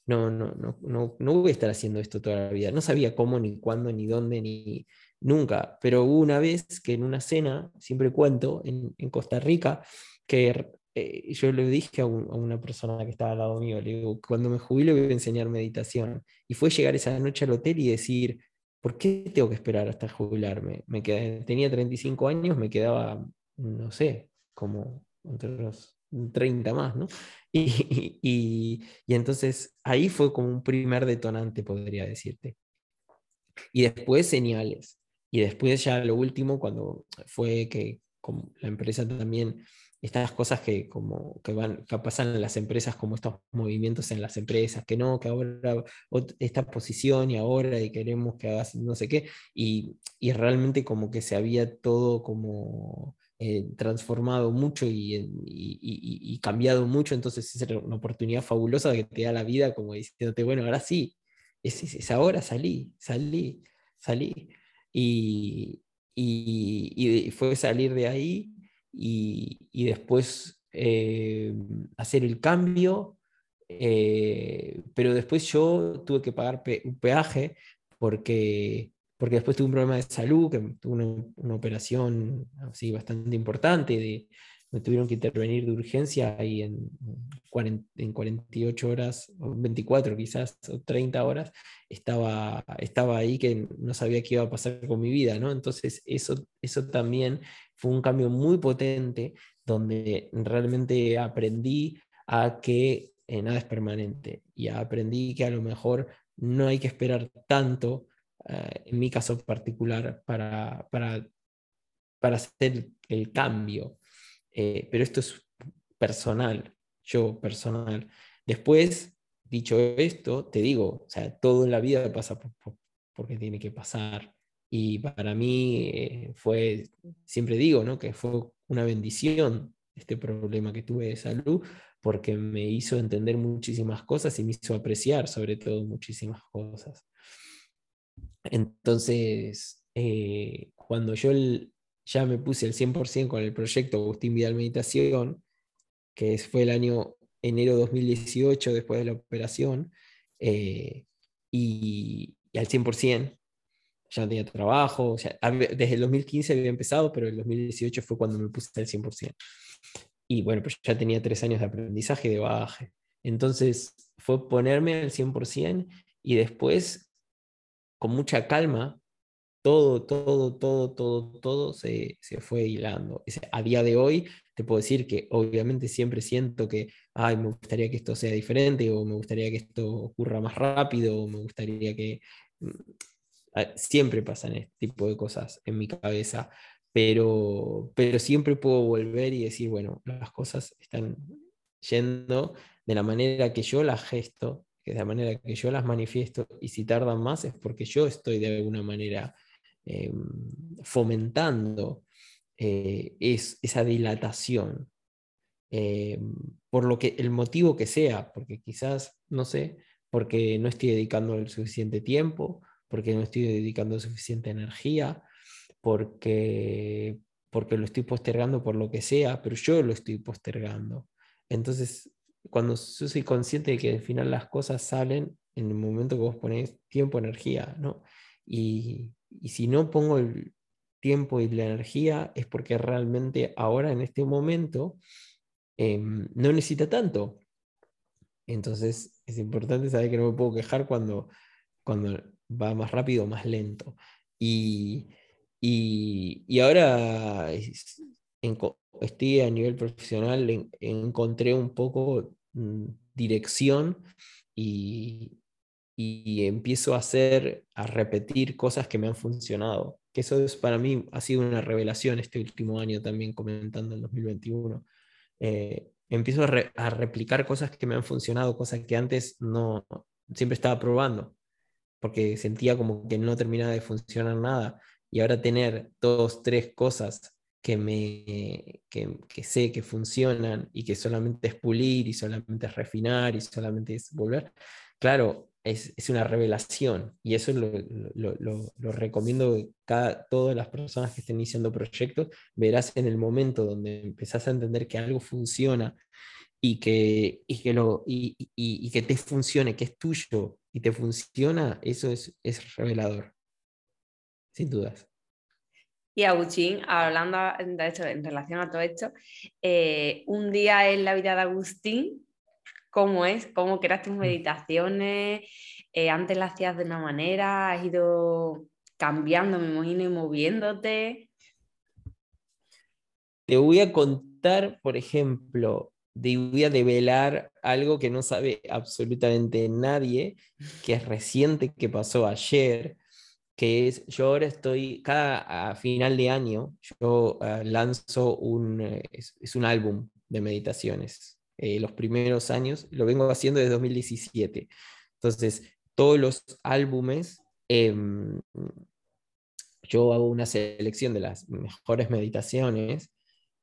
no, 0.07 0.31
no, 0.31 0.55
no, 0.81 1.17
no, 1.19 1.35
voy 1.35 1.49
a 1.51 1.53
estar 1.53 1.71
haciendo 1.71 2.01
esto 2.01 2.21
toda 2.21 2.37
la 2.37 2.51
vida. 2.51 2.71
No 2.71 2.81
sabía 2.81 3.15
cómo, 3.15 3.39
ni 3.39 3.59
cuándo, 3.59 3.93
ni 3.93 4.07
dónde, 4.07 4.41
ni 4.41 4.87
nunca. 5.21 5.79
Pero 5.81 6.05
hubo 6.05 6.19
una 6.21 6.39
vez 6.39 6.81
que 6.81 6.95
en 6.95 7.05
una 7.05 7.21
cena, 7.21 7.71
siempre 7.79 8.13
cuento, 8.13 8.63
en, 8.65 9.11
Costa 9.11 9.41
Rica, 9.41 9.83
que 10.27 10.73
eh, 10.95 11.33
yo 11.33 11.53
le 11.53 11.69
dije 11.69 12.03
a, 12.03 12.07
una 12.07 12.61
persona 12.61 13.05
que 13.05 13.11
estaba 13.11 13.33
al 13.33 13.39
lado 13.39 13.61
mío, 13.61 13.81
le 13.81 13.95
digo, 13.95 14.21
cuando 14.21 14.51
me 14.51 14.59
jubile 14.59 14.93
voy 14.93 15.03
a 15.03 15.13
enseñar 15.13 15.49
meditación. 15.49 16.25
Y 16.49 16.55
fue 16.55 16.71
llegar 16.71 16.95
esa 16.95 17.19
noche 17.19 17.45
al 17.45 17.53
hotel 17.53 17.79
y 17.79 17.91
decir, 17.91 18.41
¿por 18.81 18.99
qué 18.99 19.31
tengo 19.35 19.49
que 19.49 19.55
esperar 19.55 19.89
hasta 19.89 20.09
jubilarme? 20.09 20.85
Me 20.87 21.03
quedé, 21.03 21.45
tenía 21.45 21.71
35 21.71 22.29
años, 22.29 22.57
me 22.57 22.71
quedaba, 22.71 23.27
no 23.57 23.91
sé, 23.91 24.31
como 24.55 25.05
entre 25.25 25.51
los 25.51 25.97
30 26.33 26.75
más, 26.75 26.97
¿no? 26.97 27.07
Y, 27.53 28.85
entonces 29.09 29.77
ahí 29.83 30.09
fue 30.09 30.33
como 30.33 30.49
un 30.49 30.63
primer 30.63 31.07
detonante, 31.07 31.63
podría 31.63 32.07
decirte. 32.07 32.57
Y 33.73 33.83
después 33.83 34.27
señales. 34.27 34.99
Y 35.33 35.41
después 35.41 35.85
ya 35.85 36.05
lo 36.05 36.15
último, 36.15 36.59
cuando 36.59 37.05
fue 37.27 37.69
que 37.69 38.01
la 38.61 38.69
empresa 38.69 39.07
también 39.07 39.65
estas 40.03 40.33
cosas 40.33 40.61
que, 40.61 40.89
como, 40.89 41.41
que, 41.43 41.53
van, 41.53 41.85
que 41.85 41.99
pasan 41.99 42.29
en 42.29 42.41
las 42.41 42.57
empresas, 42.57 42.97
como 42.97 43.17
estos 43.17 43.37
movimientos 43.53 44.11
en 44.11 44.23
las 44.23 44.37
empresas, 44.37 44.85
que 44.87 44.97
no, 44.97 45.21
que 45.21 45.29
ahora 45.29 45.85
esta 46.39 46.71
posición 46.71 47.31
y 47.31 47.37
ahora 47.37 47.79
y 47.81 47.93
queremos 47.93 48.37
que 48.37 48.49
hagas 48.49 48.75
no 48.75 48.95
sé 48.95 49.09
qué, 49.09 49.29
y, 49.55 49.99
y 50.19 50.33
realmente 50.33 50.85
como 50.85 51.11
que 51.11 51.21
se 51.21 51.37
había 51.37 51.79
todo 51.81 52.23
como 52.23 53.17
eh, 53.39 53.65
transformado 53.77 54.51
mucho 54.53 54.87
y, 54.87 55.15
y, 55.15 55.79
y, 55.83 56.39
cambiado 56.41 56.87
mucho, 56.87 57.15
entonces 57.15 57.55
es 57.55 57.71
una 57.71 57.97
oportunidad 57.97 58.43
fabulosa 58.43 58.93
que 58.93 59.05
te 59.05 59.23
da 59.23 59.33
la 59.33 59.45
vida 59.45 59.75
como 59.75 59.93
diciéndote, 59.95 60.45
bueno, 60.45 60.65
ahora 60.65 60.81
sí, 60.81 61.17
es, 61.63 61.83
es, 61.83 62.11
ahora 62.11 62.41
salí, 62.41 62.93
salí, 62.99 63.63
salí. 63.99 64.49
Y, 64.93 65.83
y 66.15 67.31
fue 67.31 67.55
salir 67.55 67.95
de 67.95 68.09
ahí 68.09 68.53
y, 68.93 69.59
después 69.73 70.63
eh, 70.73 71.55
hacer 71.97 72.25
el 72.25 72.41
cambio, 72.41 73.17
eh, 73.69 74.83
pero 74.95 75.15
después 75.15 75.47
yo 75.47 76.03
tuve 76.05 76.23
que 76.23 76.33
pagar 76.33 76.63
un 76.85 76.99
peaje 76.99 77.57
porque, 77.99 78.91
porque 79.17 79.37
después 79.37 79.57
tuve 79.57 79.67
un 79.67 79.73
problema 79.73 79.97
de 79.97 80.03
salud, 80.03 80.51
que 80.51 80.59
tuve 80.81 81.05
una, 81.37 81.55
operación 81.55 82.49
así 82.71 82.91
bastante 82.91 83.37
importante, 83.37 83.97
de, 83.97 84.29
me 84.73 84.81
tuvieron 84.81 85.09
que 85.09 85.15
intervenir 85.15 85.67
de 85.67 85.73
urgencia 85.73 86.43
y 86.45 86.63
en, 86.63 86.91
en 87.97 88.13
48 88.13 88.89
horas, 88.89 89.33
o 89.41 89.55
24 89.55 90.17
quizás, 90.17 90.59
o 90.69 90.81
30 90.81 91.25
horas, 91.25 91.53
estaba, 91.89 92.65
estaba 92.79 93.19
ahí 93.19 93.39
que 93.39 93.67
no 93.79 93.95
sabía 93.95 94.23
qué 94.23 94.37
iba 94.37 94.45
a 94.45 94.51
pasar 94.51 94.87
con 94.87 95.01
mi 95.01 95.11
vida, 95.11 95.39
¿no? 95.39 95.51
Entonces 95.51 96.03
eso, 96.07 96.47
eso 96.63 96.89
también 96.89 97.41
fue 97.81 97.93
un 97.93 98.03
cambio 98.03 98.29
muy 98.29 98.59
potente 98.59 99.33
donde 99.65 100.29
realmente 100.33 101.19
aprendí 101.19 101.99
a 102.27 102.61
que 102.61 103.15
eh, 103.27 103.41
nada 103.41 103.57
es 103.57 103.65
permanente 103.65 104.43
y 104.55 104.69
aprendí 104.69 105.35
que 105.35 105.47
a 105.47 105.51
lo 105.51 105.63
mejor 105.63 106.09
no 106.37 106.67
hay 106.67 106.79
que 106.79 106.89
esperar 106.89 107.31
tanto, 107.49 108.07
eh, 108.47 108.83
en 108.85 108.99
mi 108.99 109.09
caso 109.09 109.39
particular, 109.39 110.23
para, 110.27 110.87
para, 110.91 111.27
para 112.19 112.37
hacer 112.37 112.91
el 113.09 113.33
cambio. 113.33 113.99
Eh, 114.53 114.87
pero 114.91 115.03
esto 115.03 115.21
es 115.21 115.49
personal, 115.97 116.75
yo 117.03 117.41
personal. 117.41 118.11
Después, 118.45 119.17
dicho 119.43 119.79
esto, 119.79 120.45
te 120.47 120.61
digo, 120.61 121.05
o 121.07 121.09
sea, 121.09 121.35
todo 121.39 121.65
en 121.65 121.71
la 121.71 121.81
vida 121.81 122.13
pasa 122.13 122.39
porque 123.15 123.39
tiene 123.39 123.59
que 123.59 123.71
pasar. 123.71 124.35
Y 124.71 125.01
para 125.01 125.35
mí 125.35 125.91
eh, 125.93 126.33
fue, 126.37 126.89
siempre 127.25 127.57
digo, 127.57 127.83
¿no? 127.83 127.99
que 127.99 128.13
fue 128.13 128.45
una 128.69 128.85
bendición 128.85 129.75
este 129.97 130.17
problema 130.17 130.73
que 130.73 130.83
tuve 130.83 131.09
de 131.09 131.17
salud, 131.17 131.63
porque 132.01 132.37
me 132.37 132.65
hizo 132.69 132.97
entender 132.97 133.37
muchísimas 133.37 134.03
cosas 134.05 134.39
y 134.39 134.45
me 134.45 134.53
hizo 134.53 134.75
apreciar 134.75 135.29
sobre 135.29 135.57
todo 135.57 135.85
muchísimas 135.85 136.43
cosas. 136.51 137.05
Entonces, 138.45 139.85
eh, 139.95 140.71
cuando 140.75 141.15
yo 141.15 141.33
ya 142.07 142.27
me 142.27 142.39
puse 142.39 142.67
al 142.67 142.73
100% 142.73 143.29
con 143.29 143.43
el 143.43 143.53
proyecto 143.53 143.99
Agustín 143.99 144.35
Vidal 144.35 144.55
Meditación, 144.55 145.43
que 146.15 146.39
fue 146.39 146.63
el 146.63 146.71
año 146.71 147.17
enero 147.43 147.77
2018 147.77 148.73
después 148.73 149.01
de 149.01 149.07
la 149.07 149.13
operación, 149.13 149.93
eh, 150.39 151.05
y, 151.53 152.37
y, 152.53 152.59
al 152.59 152.67
100%, 152.69 153.40
ya 154.11 154.23
no 154.23 154.29
tenía 154.29 154.45
trabajo, 154.45 155.17
desde 155.17 155.95
el 155.95 156.01
2015 156.01 156.53
había 156.53 156.69
empezado, 156.69 157.13
pero 157.13 157.29
el 157.29 157.37
2018 157.37 158.03
fue 158.03 158.19
cuando 158.19 158.39
me 158.39 158.49
puse 158.49 158.69
al 158.81 158.87
100%. 158.87 159.35
Y 160.29 160.43
bueno, 160.43 160.63
pues 160.63 160.77
ya 160.83 160.97
tenía 160.97 161.21
tres 161.23 161.43
años 161.43 161.61
de 161.61 161.67
aprendizaje 161.67 162.29
de 162.29 162.39
bagaje. 162.39 162.93
Entonces 163.23 163.95
fue 164.19 164.49
ponerme 164.49 164.95
al 165.03 165.11
100% 165.11 165.87
y 166.23 166.35
después, 166.37 167.11
con 167.99 168.13
mucha 168.13 168.47
calma, 168.47 169.01
todo, 169.63 170.03
todo, 170.07 170.57
todo, 170.57 170.95
todo, 170.95 171.33
todo 171.41 171.73
se, 171.73 172.19
se 172.21 172.41
fue 172.41 172.63
hilando. 172.63 173.23
A 173.53 173.63
día 173.63 173.83
de 173.83 173.97
hoy 173.97 174.27
te 174.55 174.65
puedo 174.65 174.79
decir 174.79 175.07
que 175.07 175.29
obviamente 175.31 175.89
siempre 175.89 176.21
siento 176.21 176.69
que, 176.69 176.89
ay, 177.15 177.37
me 177.37 177.49
gustaría 177.49 177.91
que 177.91 177.97
esto 177.97 178.15
sea 178.15 178.33
diferente, 178.33 178.91
o 178.91 179.05
me 179.05 179.15
gustaría 179.15 179.51
que 179.51 179.57
esto 179.57 179.87
ocurra 179.91 180.41
más 180.41 180.55
rápido, 180.55 181.19
o 181.19 181.27
me 181.29 181.39
gustaría 181.39 181.95
que... 181.95 182.21
Mm, 183.55 183.61
siempre 183.77 184.23
pasan 184.23 184.57
este 184.57 184.73
tipo 184.79 185.09
de 185.09 185.17
cosas 185.17 185.61
en 185.65 185.79
mi 185.79 185.89
cabeza, 185.89 186.51
pero, 186.93 187.93
pero 187.95 188.19
siempre 188.19 188.57
puedo 188.57 188.83
volver 188.83 189.33
y 189.33 189.45
decir, 189.45 189.69
bueno, 189.71 190.03
las 190.05 190.33
cosas 190.33 190.77
están 190.81 191.17
yendo 191.89 192.55
de 192.87 192.95
la 192.95 193.03
manera 193.03 193.53
que 193.53 193.63
yo 193.63 193.83
las 193.83 194.03
gesto, 194.05 194.67
de 194.85 194.95
la 194.95 195.05
manera 195.05 195.39
que 195.39 195.55
yo 195.55 195.71
las 195.71 195.85
manifiesto, 195.85 196.47
y 196.61 196.69
si 196.69 196.85
tardan 196.85 197.21
más 197.23 197.45
es 197.45 197.55
porque 197.55 197.85
yo 197.85 198.07
estoy 198.07 198.39
de 198.39 198.57
alguna 198.57 198.83
manera 198.83 199.35
em, 199.85 200.13
fomentando 200.83 202.05
eh, 202.59 203.17
es, 203.21 203.59
esa 203.63 203.85
dilatación. 203.85 204.91
Em, 205.71 206.35
por 206.69 206.85
lo 206.85 206.99
que 206.99 207.15
el 207.19 207.31
motivo 207.31 207.77
que 207.77 207.87
sea, 207.87 208.33
porque 208.33 208.61
quizás, 208.61 209.19
no 209.29 209.45
sé, 209.45 209.79
porque 210.11 210.59
no 210.59 210.69
estoy 210.69 210.91
dedicando 210.91 211.35
el 211.35 211.49
suficiente 211.49 212.01
tiempo, 212.01 212.63
porque 212.91 213.15
no 213.15 213.23
estoy 213.23 213.43
dedicando 213.43 214.01
suficiente 214.01 214.51
energía, 214.51 215.23
porque, 215.81 217.21
porque 217.49 217.79
lo 217.79 217.85
estoy 217.85 218.03
postergando 218.03 218.65
por 218.65 218.75
lo 218.75 218.91
que 218.91 219.01
sea, 219.01 219.41
pero 219.41 219.55
yo 219.55 219.81
lo 219.83 219.93
estoy 219.93 220.19
postergando. 220.19 221.07
Entonces, 221.49 222.11
cuando 222.51 222.75
yo 222.75 223.09
soy 223.09 223.23
consciente 223.23 223.71
de 223.71 223.79
que 223.79 223.93
al 223.93 224.01
final 224.01 224.31
las 224.31 224.49
cosas 224.49 224.83
salen 224.83 225.39
en 225.55 225.69
el 225.69 225.75
momento 225.75 226.17
que 226.17 226.23
vos 226.23 226.37
ponés 226.37 226.77
tiempo, 226.89 227.19
energía, 227.19 227.77
¿no? 227.79 228.03
Y, 228.45 229.13
si 229.45 229.69
no 229.69 229.91
pongo 229.91 230.19
el 230.19 230.53
tiempo 230.99 231.41
y 231.41 231.49
la 231.49 231.65
energía 231.65 232.33
es 232.35 232.47
porque 232.47 232.77
realmente 232.77 233.55
ahora 233.57 233.93
en 233.93 234.01
este 234.01 234.25
momento 234.25 234.99
em, 235.77 236.29
no 236.35 236.53
necesita 236.53 236.89
tanto. 236.91 237.39
Entonces 238.49 239.23
es 239.27 239.39
importante 239.39 239.89
saber 239.89 240.11
que 240.11 240.17
no 240.17 240.33
me 240.33 240.37
puedo 240.37 240.55
quejar 240.55 240.89
cuando, 240.89 241.29
cuando 241.85 242.21
va 242.51 242.75
más 242.75 242.91
rápido 242.91 243.27
más 243.27 243.45
lento. 243.45 243.97
Y, 244.39 245.09
y, 245.61 246.61
ahora 246.61 247.51
estoy 249.01 249.41
a 249.41 249.51
nivel 249.51 249.77
profesional, 249.77 250.69
encontré 250.81 251.55
un 251.55 251.75
poco 251.75 252.35
mm, 252.53 252.87
dirección 253.15 253.99
y, 254.55 255.37
empiezo 255.97 256.95
a 256.95 256.99
hacer, 256.99 257.67
a 257.75 257.87
repetir 257.87 258.57
cosas 258.57 258.89
que 258.89 258.99
me 258.99 259.07
han 259.07 259.15
funcionado. 259.15 260.01
Que 260.15 260.23
eso 260.23 260.43
es 260.43 260.57
para 260.57 260.79
mí 260.79 261.07
ha 261.13 261.21
sido 261.21 261.43
una 261.43 261.61
revelación 261.61 262.19
este 262.19 262.41
último 262.41 262.81
año 262.81 263.03
también 263.03 263.35
comentando 263.35 263.95
en 263.95 264.01
2021. 264.03 264.83
Eh, 265.41 265.91
empiezo 266.09 266.43
a, 266.43 266.47
a, 266.77 266.91
replicar 266.91 267.47
cosas 267.47 267.71
que 267.77 267.87
me 267.87 267.95
han 267.95 268.05
funcionado, 268.05 268.57
cosas 268.57 268.81
que 268.87 268.97
antes 268.97 269.37
no 269.41 269.87
siempre 270.35 270.55
estaba 270.55 270.79
probando, 270.79 271.35
porque 272.01 272.37
sentía 272.37 272.77
como 272.77 273.07
que 273.09 273.19
no 273.19 273.37
terminaba 273.37 273.73
de 273.73 273.81
funcionar 273.81 274.37
nada. 274.37 274.81
Y 275.11 275.21
ahora 275.21 275.41
tener 275.41 275.91
dos, 276.01 276.43
tres 276.43 276.73
cosas 276.75 277.35
que, 277.63 277.77
me, 277.77 278.83
que, 278.89 279.45
sé 279.45 279.71
que 279.73 279.83
funcionan 279.83 280.69
y 280.73 280.85
que 280.85 280.97
solamente 280.97 281.49
es 281.49 281.55
pulir 281.57 282.09
y 282.09 282.13
solamente 282.13 282.67
es 282.67 282.75
refinar 282.75 283.37
y 283.37 283.41
solamente 283.41 283.95
es 283.95 284.13
volver, 284.13 284.53
claro, 284.99 285.51
es, 285.63 285.93
una 286.09 286.25
revelación 286.25 287.19
y 287.23 287.35
eso 287.35 287.53
lo, 287.53 287.71
lo, 288.15 288.93
recomiendo 288.93 289.59
a 289.89 290.27
todas 290.31 290.57
las 290.57 290.69
personas 290.69 291.13
que 291.13 291.21
estén 291.21 291.37
iniciando 291.37 291.71
proyectos, 291.71 292.29
verás 292.55 292.93
en 292.97 293.07
el 293.07 293.19
momento 293.19 293.65
donde 293.65 294.01
empezás 294.01 294.49
a 294.49 294.53
entender 294.53 294.89
que 294.89 294.99
algo 294.99 295.21
funciona 295.21 295.95
y 296.63 296.81
que, 296.81 297.43
y 297.47 297.63
que, 297.63 297.73
lo, 297.75 298.05
y, 298.07 298.37
y, 298.55 298.91
que 298.91 299.03
te 299.03 299.17
funcione, 299.17 299.77
que 299.77 299.85
es 299.85 299.99
tuyo 299.99 300.59
y 300.73 300.81
te 300.81 300.93
funciona, 300.93 301.79
eso 301.83 302.11
es, 302.11 302.37
es 302.43 302.77
revelador, 302.77 303.35
sin 304.53 304.71
dudas. 304.71 305.07
Y 306.15 306.25
Agustín, 306.25 306.81
hablando 306.87 307.39
de 307.59 307.87
esto, 307.87 308.05
en 308.05 308.25
relación 308.25 308.61
a 308.61 308.71
todo 308.71 308.83
esto, 308.83 309.13
eh, 309.63 310.25
un 310.27 310.51
día 310.51 310.91
en 310.91 311.05
la 311.05 311.15
vida 311.15 311.35
de 311.35 311.43
Agustín, 311.43 312.27
¿cómo 312.91 313.25
es? 313.25 313.47
¿Cómo 313.55 313.81
creas 313.81 314.03
tus 314.03 314.13
mm. 314.13 314.19
meditaciones? 314.19 315.49
Eh, 315.93 316.11
antes 316.11 316.37
las 316.37 316.53
hacías 316.53 316.77
de 316.77 316.85
una 316.85 316.99
manera, 316.99 317.73
has 317.73 317.85
ido 317.85 318.67
cambiando, 318.97 319.59
me 319.59 319.69
imagino, 319.69 320.05
y 320.05 320.09
moviéndote. 320.09 321.31
Te 323.47 323.57
voy 323.57 323.81
a 323.81 323.93
contar, 323.93 324.79
por 324.83 324.97
ejemplo, 324.97 325.93
de, 326.15 326.37
voy 326.37 326.65
a 326.65 326.71
develar 326.71 327.53
algo 327.63 327.99
que 327.99 328.11
no 328.11 328.23
sabe 328.23 328.61
absolutamente 328.71 329.69
nadie, 329.69 330.37
que 330.85 330.95
es 330.95 331.05
reciente, 331.05 331.73
que 331.73 331.89
pasó 331.89 332.27
ayer 332.27 332.97
que 333.61 333.89
es, 333.89 334.07
yo 334.07 334.29
ahora 334.29 334.47
estoy, 334.47 335.03
cada 335.03 335.75
final 335.75 336.17
de 336.17 336.31
año, 336.31 336.75
yo 336.99 337.37
ah, 337.43 337.61
lanzo 337.63 338.39
un, 338.39 338.81
eh, 338.81 339.03
es, 339.13 339.55
un 339.55 339.67
álbum 339.67 340.09
de 340.31 340.41
meditaciones. 340.41 341.39
Eh, 341.59 341.79
los 341.79 341.93
primeros 341.93 342.51
años, 342.51 342.89
lo 342.91 343.05
vengo 343.05 343.29
haciendo 343.31 343.61
desde 343.61 343.73
2017. 343.73 344.67
Entonces, 345.17 345.63
todos 345.95 346.19
los 346.19 346.43
álbumes, 346.63 347.43
em, 347.69 348.41
yo 349.83 350.15
hago 350.15 350.31
una 350.31 350.47
selección 350.47 351.13
de 351.13 351.21
las 351.21 351.47
mejores 351.51 352.09
meditaciones 352.09 353.11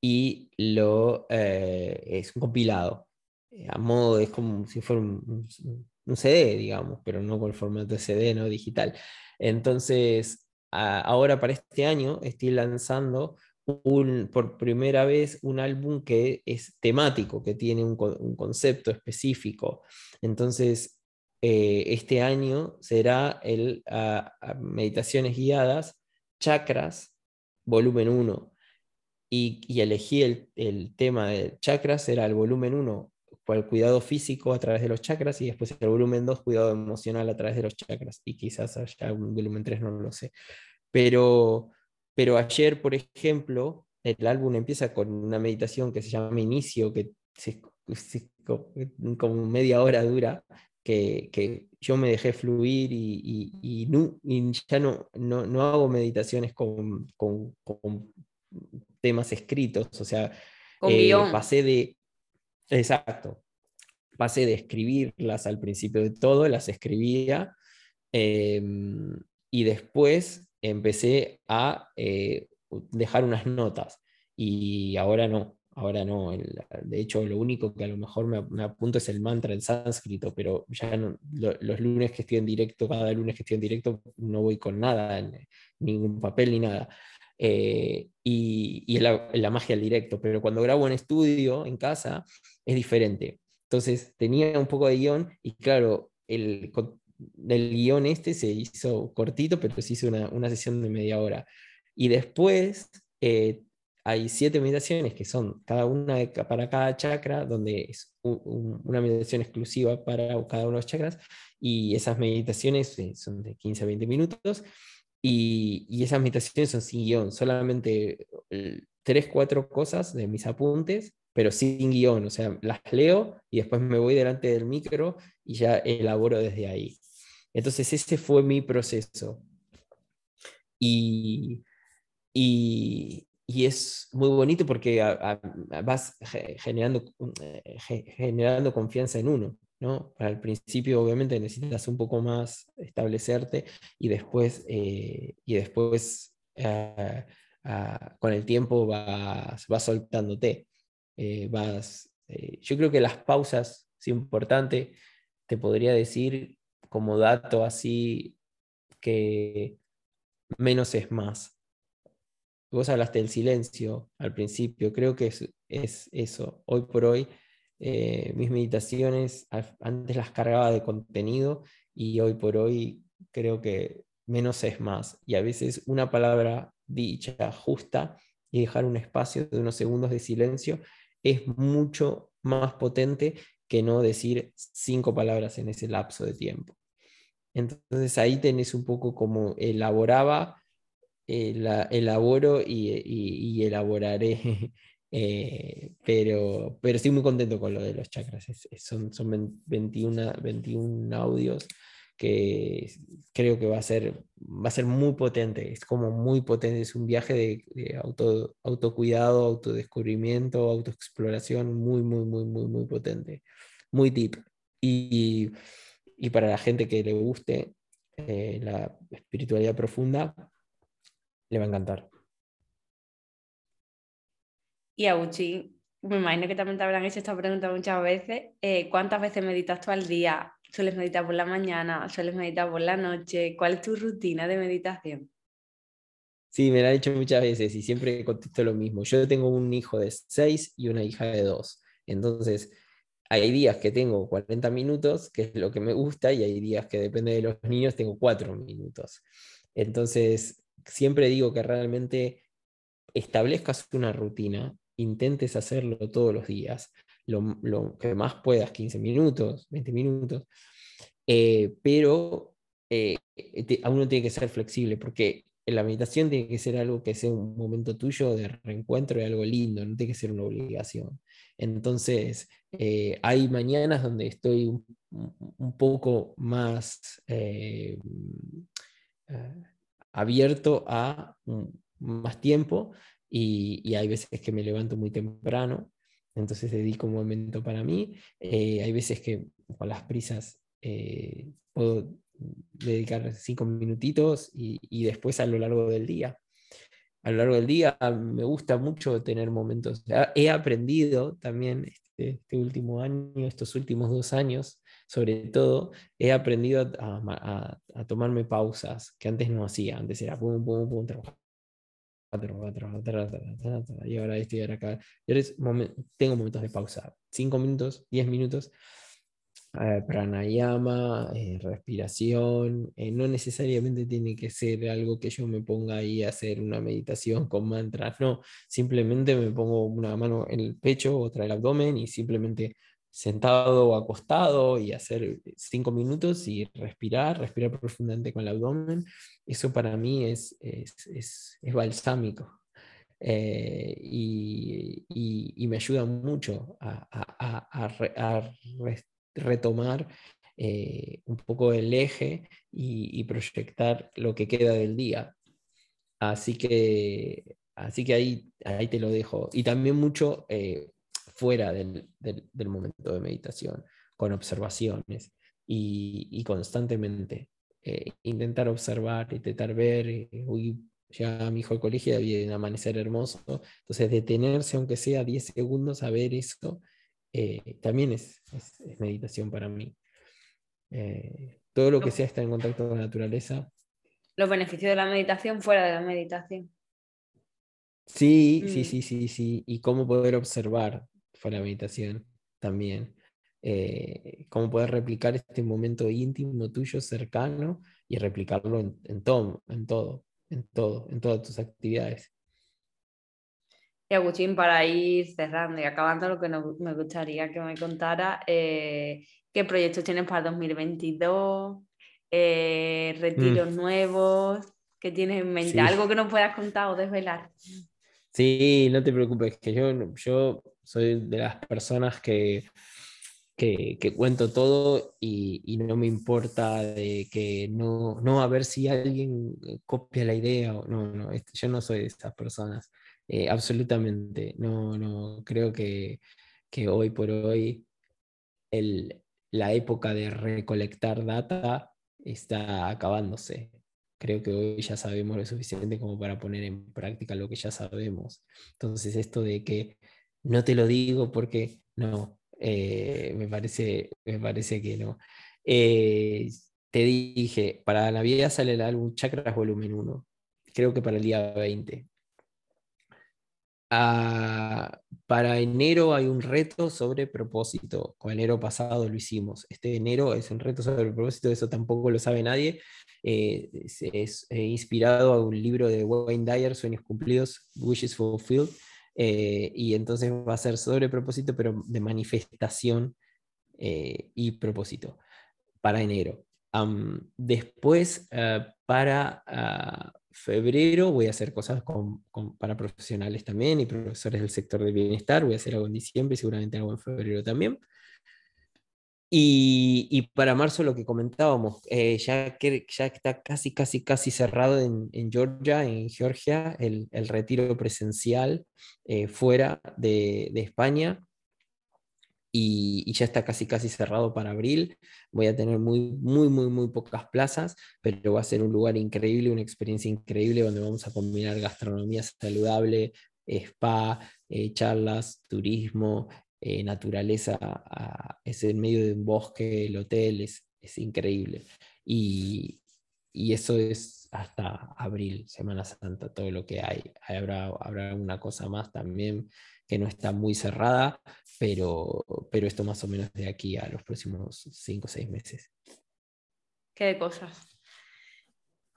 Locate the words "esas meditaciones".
111.93-112.97, 116.03-116.69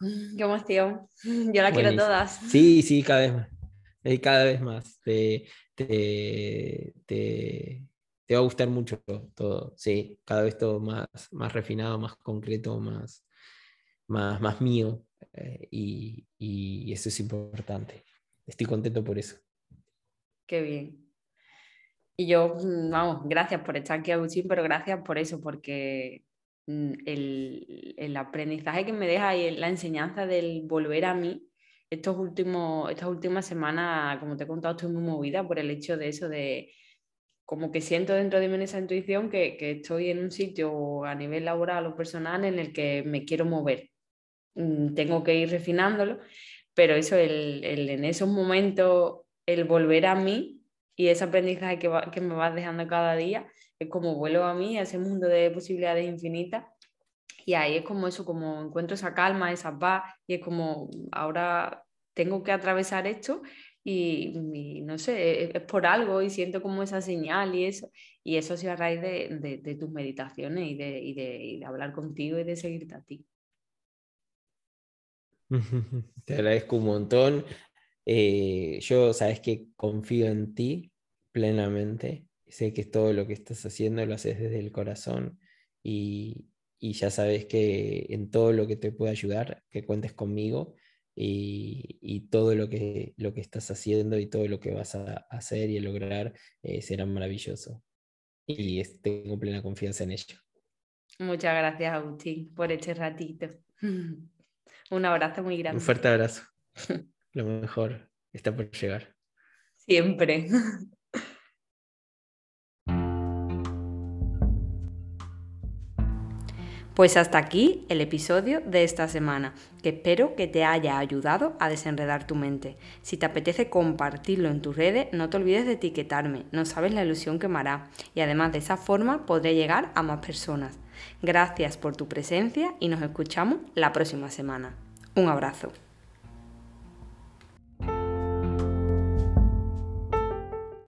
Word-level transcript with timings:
Qué 0.01 0.43
emoción. 0.43 1.07
Yo 1.23 1.63
la 1.63 1.73
quiero 1.73 1.95
todas. 1.95 2.41
Sí, 2.51 2.83
sí, 2.83 3.03
cada 3.03 3.21
vez 3.21 3.33
más. 3.35 3.49
Eh, 4.03 4.21
cada 4.21 4.45
vez 4.45 4.61
más. 4.61 4.99
Te, 5.87 6.95
te, 7.07 7.87
te, 8.27 8.35
va 8.35 8.41
a 8.41 8.45
gustar 8.45 8.69
mucho 8.69 9.03
todo. 9.35 9.75
Sí, 9.77 10.19
cada 10.25 10.43
vez 10.43 10.59
todo 10.59 10.81
más, 10.81 11.09
más 11.33 11.53
refinado, 11.53 11.99
más 11.99 12.17
concreto, 12.17 12.79
más, 12.81 13.25
más, 14.07 14.41
más 14.41 14.61
mío. 14.61 15.05
Eh, 15.33 15.69
y, 15.71 16.27
y 16.39 16.93
eso 16.93 17.09
es 17.09 17.21
importante. 17.21 18.05
Estoy 18.47 18.67
contento 18.67 19.05
por 19.05 19.19
eso. 19.19 19.37
Qué 20.47 20.63
bien. 20.63 21.11
Y 22.21 22.27
yo, 22.27 22.55
mm, 22.55 22.91
vamos, 22.91 23.23
gracias 23.25 23.63
por 23.63 23.79
estar 23.79 23.99
aquí, 23.99 24.11
Agustín, 24.11 24.47
pero 24.47 24.63
gracias 24.63 25.01
por 25.03 25.17
eso, 25.17 25.41
porque 25.41 26.25
mm, 26.67 26.93
el, 27.07 28.15
aprendizaje 28.15 28.85
que 28.85 28.93
me 28.93 29.07
deja 29.07 29.35
y 29.37 29.57
la 29.57 29.69
enseñanza 29.69 30.27
del 30.27 30.61
volver 30.67 31.07
a 31.07 31.15
mí, 31.15 31.43
estos 31.91 32.17
últimos, 32.17 32.91
estas 32.91 33.09
últimas 33.09 33.47
semanas, 33.47 34.19
como 34.21 34.37
te 34.37 34.45
he 34.45 34.47
contado, 34.47 34.77
estoy 34.77 34.93
muy 34.93 35.03
movida 35.03 35.47
por 35.47 35.59
el 35.59 35.71
hecho 35.71 35.97
de 35.97 36.09
eso, 36.09 36.29
de 36.29 36.73
como 37.45 37.73
que 37.73 37.81
siento 37.81 38.15
dentro 38.15 38.41
de 38.41 38.49
mí 38.49 38.63
esa 38.63 38.79
intuición 38.79 39.31
que, 39.31 39.57
que 39.57 39.73
estoy 39.73 40.11
en 40.11 40.21
un 40.21 40.31
sitio 40.31 41.05
a 41.05 41.15
nivel 41.17 41.45
laboral 41.47 41.87
o 41.87 41.97
personal 41.97 42.45
en 42.45 42.59
el 42.61 42.73
que 42.73 43.03
me 43.05 43.25
quiero 43.25 43.45
mover. 43.45 43.91
Mm, 44.55 44.95
tengo 44.95 45.25
que 45.25 45.35
ir 45.37 45.51
refinándolo, 45.51 46.21
pero 46.75 46.95
eso, 46.95 47.17
el, 47.17 47.65
el 47.65 47.91
en 47.91 48.05
esos 48.05 48.29
momentos 48.29 49.23
el 49.47 49.65
volver 49.65 50.07
a 50.07 50.15
mí 50.15 50.63
y 50.97 51.09
ese 51.09 51.25
aprendizaje 51.25 51.79
que, 51.79 51.91
que 52.13 52.21
me 52.21 52.35
vas 52.35 52.55
dejando 52.55 52.87
cada 52.89 53.17
día, 53.17 53.51
es 53.79 53.89
como 53.89 54.17
vuelvo 54.17 54.45
a 54.45 54.55
mí, 54.55 54.79
a 54.79 54.83
ese 54.83 54.99
mundo 54.99 55.27
de 55.29 55.51
posibilidades 55.51 56.07
infinitas. 56.07 56.67
Y 57.47 57.55
ahí 57.55 57.77
es 57.77 57.85
como 57.85 58.09
eso, 58.09 58.25
como 58.25 58.63
encuentro 58.63 58.95
esa 58.95 59.15
calma, 59.15 59.53
esa 59.53 59.79
paz, 59.79 60.15
y 60.27 60.35
es 60.35 60.41
como 60.41 60.91
ahora 61.13 61.85
tengo 62.15 62.43
que 62.43 62.53
atravesar 62.53 63.07
esto 63.07 63.43
y, 63.83 64.83
no 64.85 64.99
sé, 64.99 65.57
es, 65.57 65.63
por 65.63 65.87
algo 65.87 66.21
y 66.23 66.31
siento 66.31 66.61
como 66.61 66.83
esa 66.83 67.01
señal 67.01 67.55
y 67.55 67.65
eso. 67.65 67.91
Y 68.23 68.37
eso 68.37 68.55
ha 68.55 68.57
sido 68.57 68.73
a 68.73 68.77
raíz 68.77 69.01
de, 69.01 69.61
de, 69.63 69.75
tus 69.77 69.91
meditaciones 69.91 70.71
y 70.71 70.75
de, 70.77 71.01
y, 71.01 71.11
y 71.11 71.59
de, 71.59 71.65
hablar 71.65 71.93
contigo 71.93 72.39
y 72.39 72.45
de 72.45 72.57
seguirte 72.57 72.95
a 72.95 73.03
ti. 73.03 73.25
Te 76.25 76.35
agradezco 76.35 76.77
un 76.77 76.85
montón. 76.85 77.45
Eh, 78.05 78.79
yo, 78.83 79.13
sabes 79.13 79.41
que 79.41 79.69
confío 79.77 80.27
en 80.27 80.55
ti 80.55 80.93
plenamente. 81.33 82.27
Sé 82.49 82.73
que 82.73 82.85
todo 82.85 83.13
lo 83.13 83.27
que 83.27 83.33
estás 83.33 83.65
haciendo 83.65 84.05
lo 84.05 84.15
haces 84.15 84.39
desde 84.39 84.59
el 84.59 84.73
corazón 84.73 85.39
y, 85.83 86.50
ya 86.81 87.11
sabes 87.11 87.47
que 87.47 88.07
en 88.11 88.31
todo 88.31 88.53
lo 88.53 88.67
que 88.67 88.77
te 88.77 88.93
pueda 88.93 89.13
ayudar, 89.13 89.63
que 89.71 89.85
cuentes 89.85 90.13
conmigo 90.13 90.75
y, 91.15 92.29
todo 92.31 92.55
lo 92.55 92.69
que, 92.69 93.15
lo 93.17 93.35
que 93.35 93.41
estás 93.41 93.71
haciendo 93.71 94.19
y 94.19 94.27
todo 94.27 94.47
lo 94.49 94.61
que 94.61 94.73
vas 94.73 94.95
a 94.95 95.27
hacer 95.31 95.69
y 95.71 95.79
a 95.79 95.83
lograr 95.83 96.33
eh, 96.63 96.81
será 96.81 97.05
maravilloso. 97.07 97.83
Y 98.47 98.83
tengo 99.03 99.39
plena 99.39 99.63
confianza 99.63 100.05
en 100.05 100.13
ello. 100.13 100.39
Muchas 101.19 101.55
gracias, 101.55 101.93
Agustín, 101.93 102.55
por 102.55 102.73
este 102.73 102.95
ratito. 102.95 103.49
Un 104.91 105.05
abrazo 105.05 105.43
muy 105.43 105.59
grande. 105.59 105.79
Un 105.79 105.85
fuerte 105.85 106.09
abrazo. 106.09 106.43
Lo 107.33 107.45
mejor 107.45 108.11
está 108.33 108.55
por 108.55 108.71
llegar. 108.71 109.15
Siempre. 109.77 110.49
Pues 117.01 117.17
hasta 117.17 117.39
aquí 117.39 117.87
el 117.89 118.03
episodio 118.03 118.61
de 118.61 118.85
esta 118.85 119.09
semana, 119.09 119.55
que 119.83 119.89
espero 119.89 120.37
que 120.37 120.47
te 120.47 120.67
haya 120.67 120.99
ayudado 120.99 121.57
a 121.59 121.71
desenredar 121.71 122.27
tu 122.27 122.35
mente. 122.35 122.77
Si 123.01 123.17
te 123.17 123.25
apetece 123.25 123.71
compartirlo 123.71 124.51
en 124.51 124.61
tus 124.61 124.77
redes, 124.77 125.09
no 125.13 125.31
te 125.31 125.39
olvides 125.39 125.65
de 125.65 125.73
etiquetarme, 125.73 126.45
no 126.53 126.67
sabes 126.67 126.93
la 126.93 127.03
ilusión 127.03 127.39
que 127.39 127.49
me 127.49 127.59
hará 127.59 127.89
y 128.15 128.21
además 128.21 128.53
de 128.53 128.59
esa 128.59 128.77
forma 128.77 129.25
podré 129.25 129.55
llegar 129.55 129.93
a 129.95 130.03
más 130.03 130.19
personas. 130.19 130.79
Gracias 131.23 131.79
por 131.79 131.97
tu 131.97 132.07
presencia 132.07 132.75
y 132.81 132.89
nos 132.89 133.01
escuchamos 133.01 133.61
la 133.75 133.95
próxima 133.95 134.31
semana. 134.31 134.75
Un 135.15 135.31
abrazo. 135.31 135.73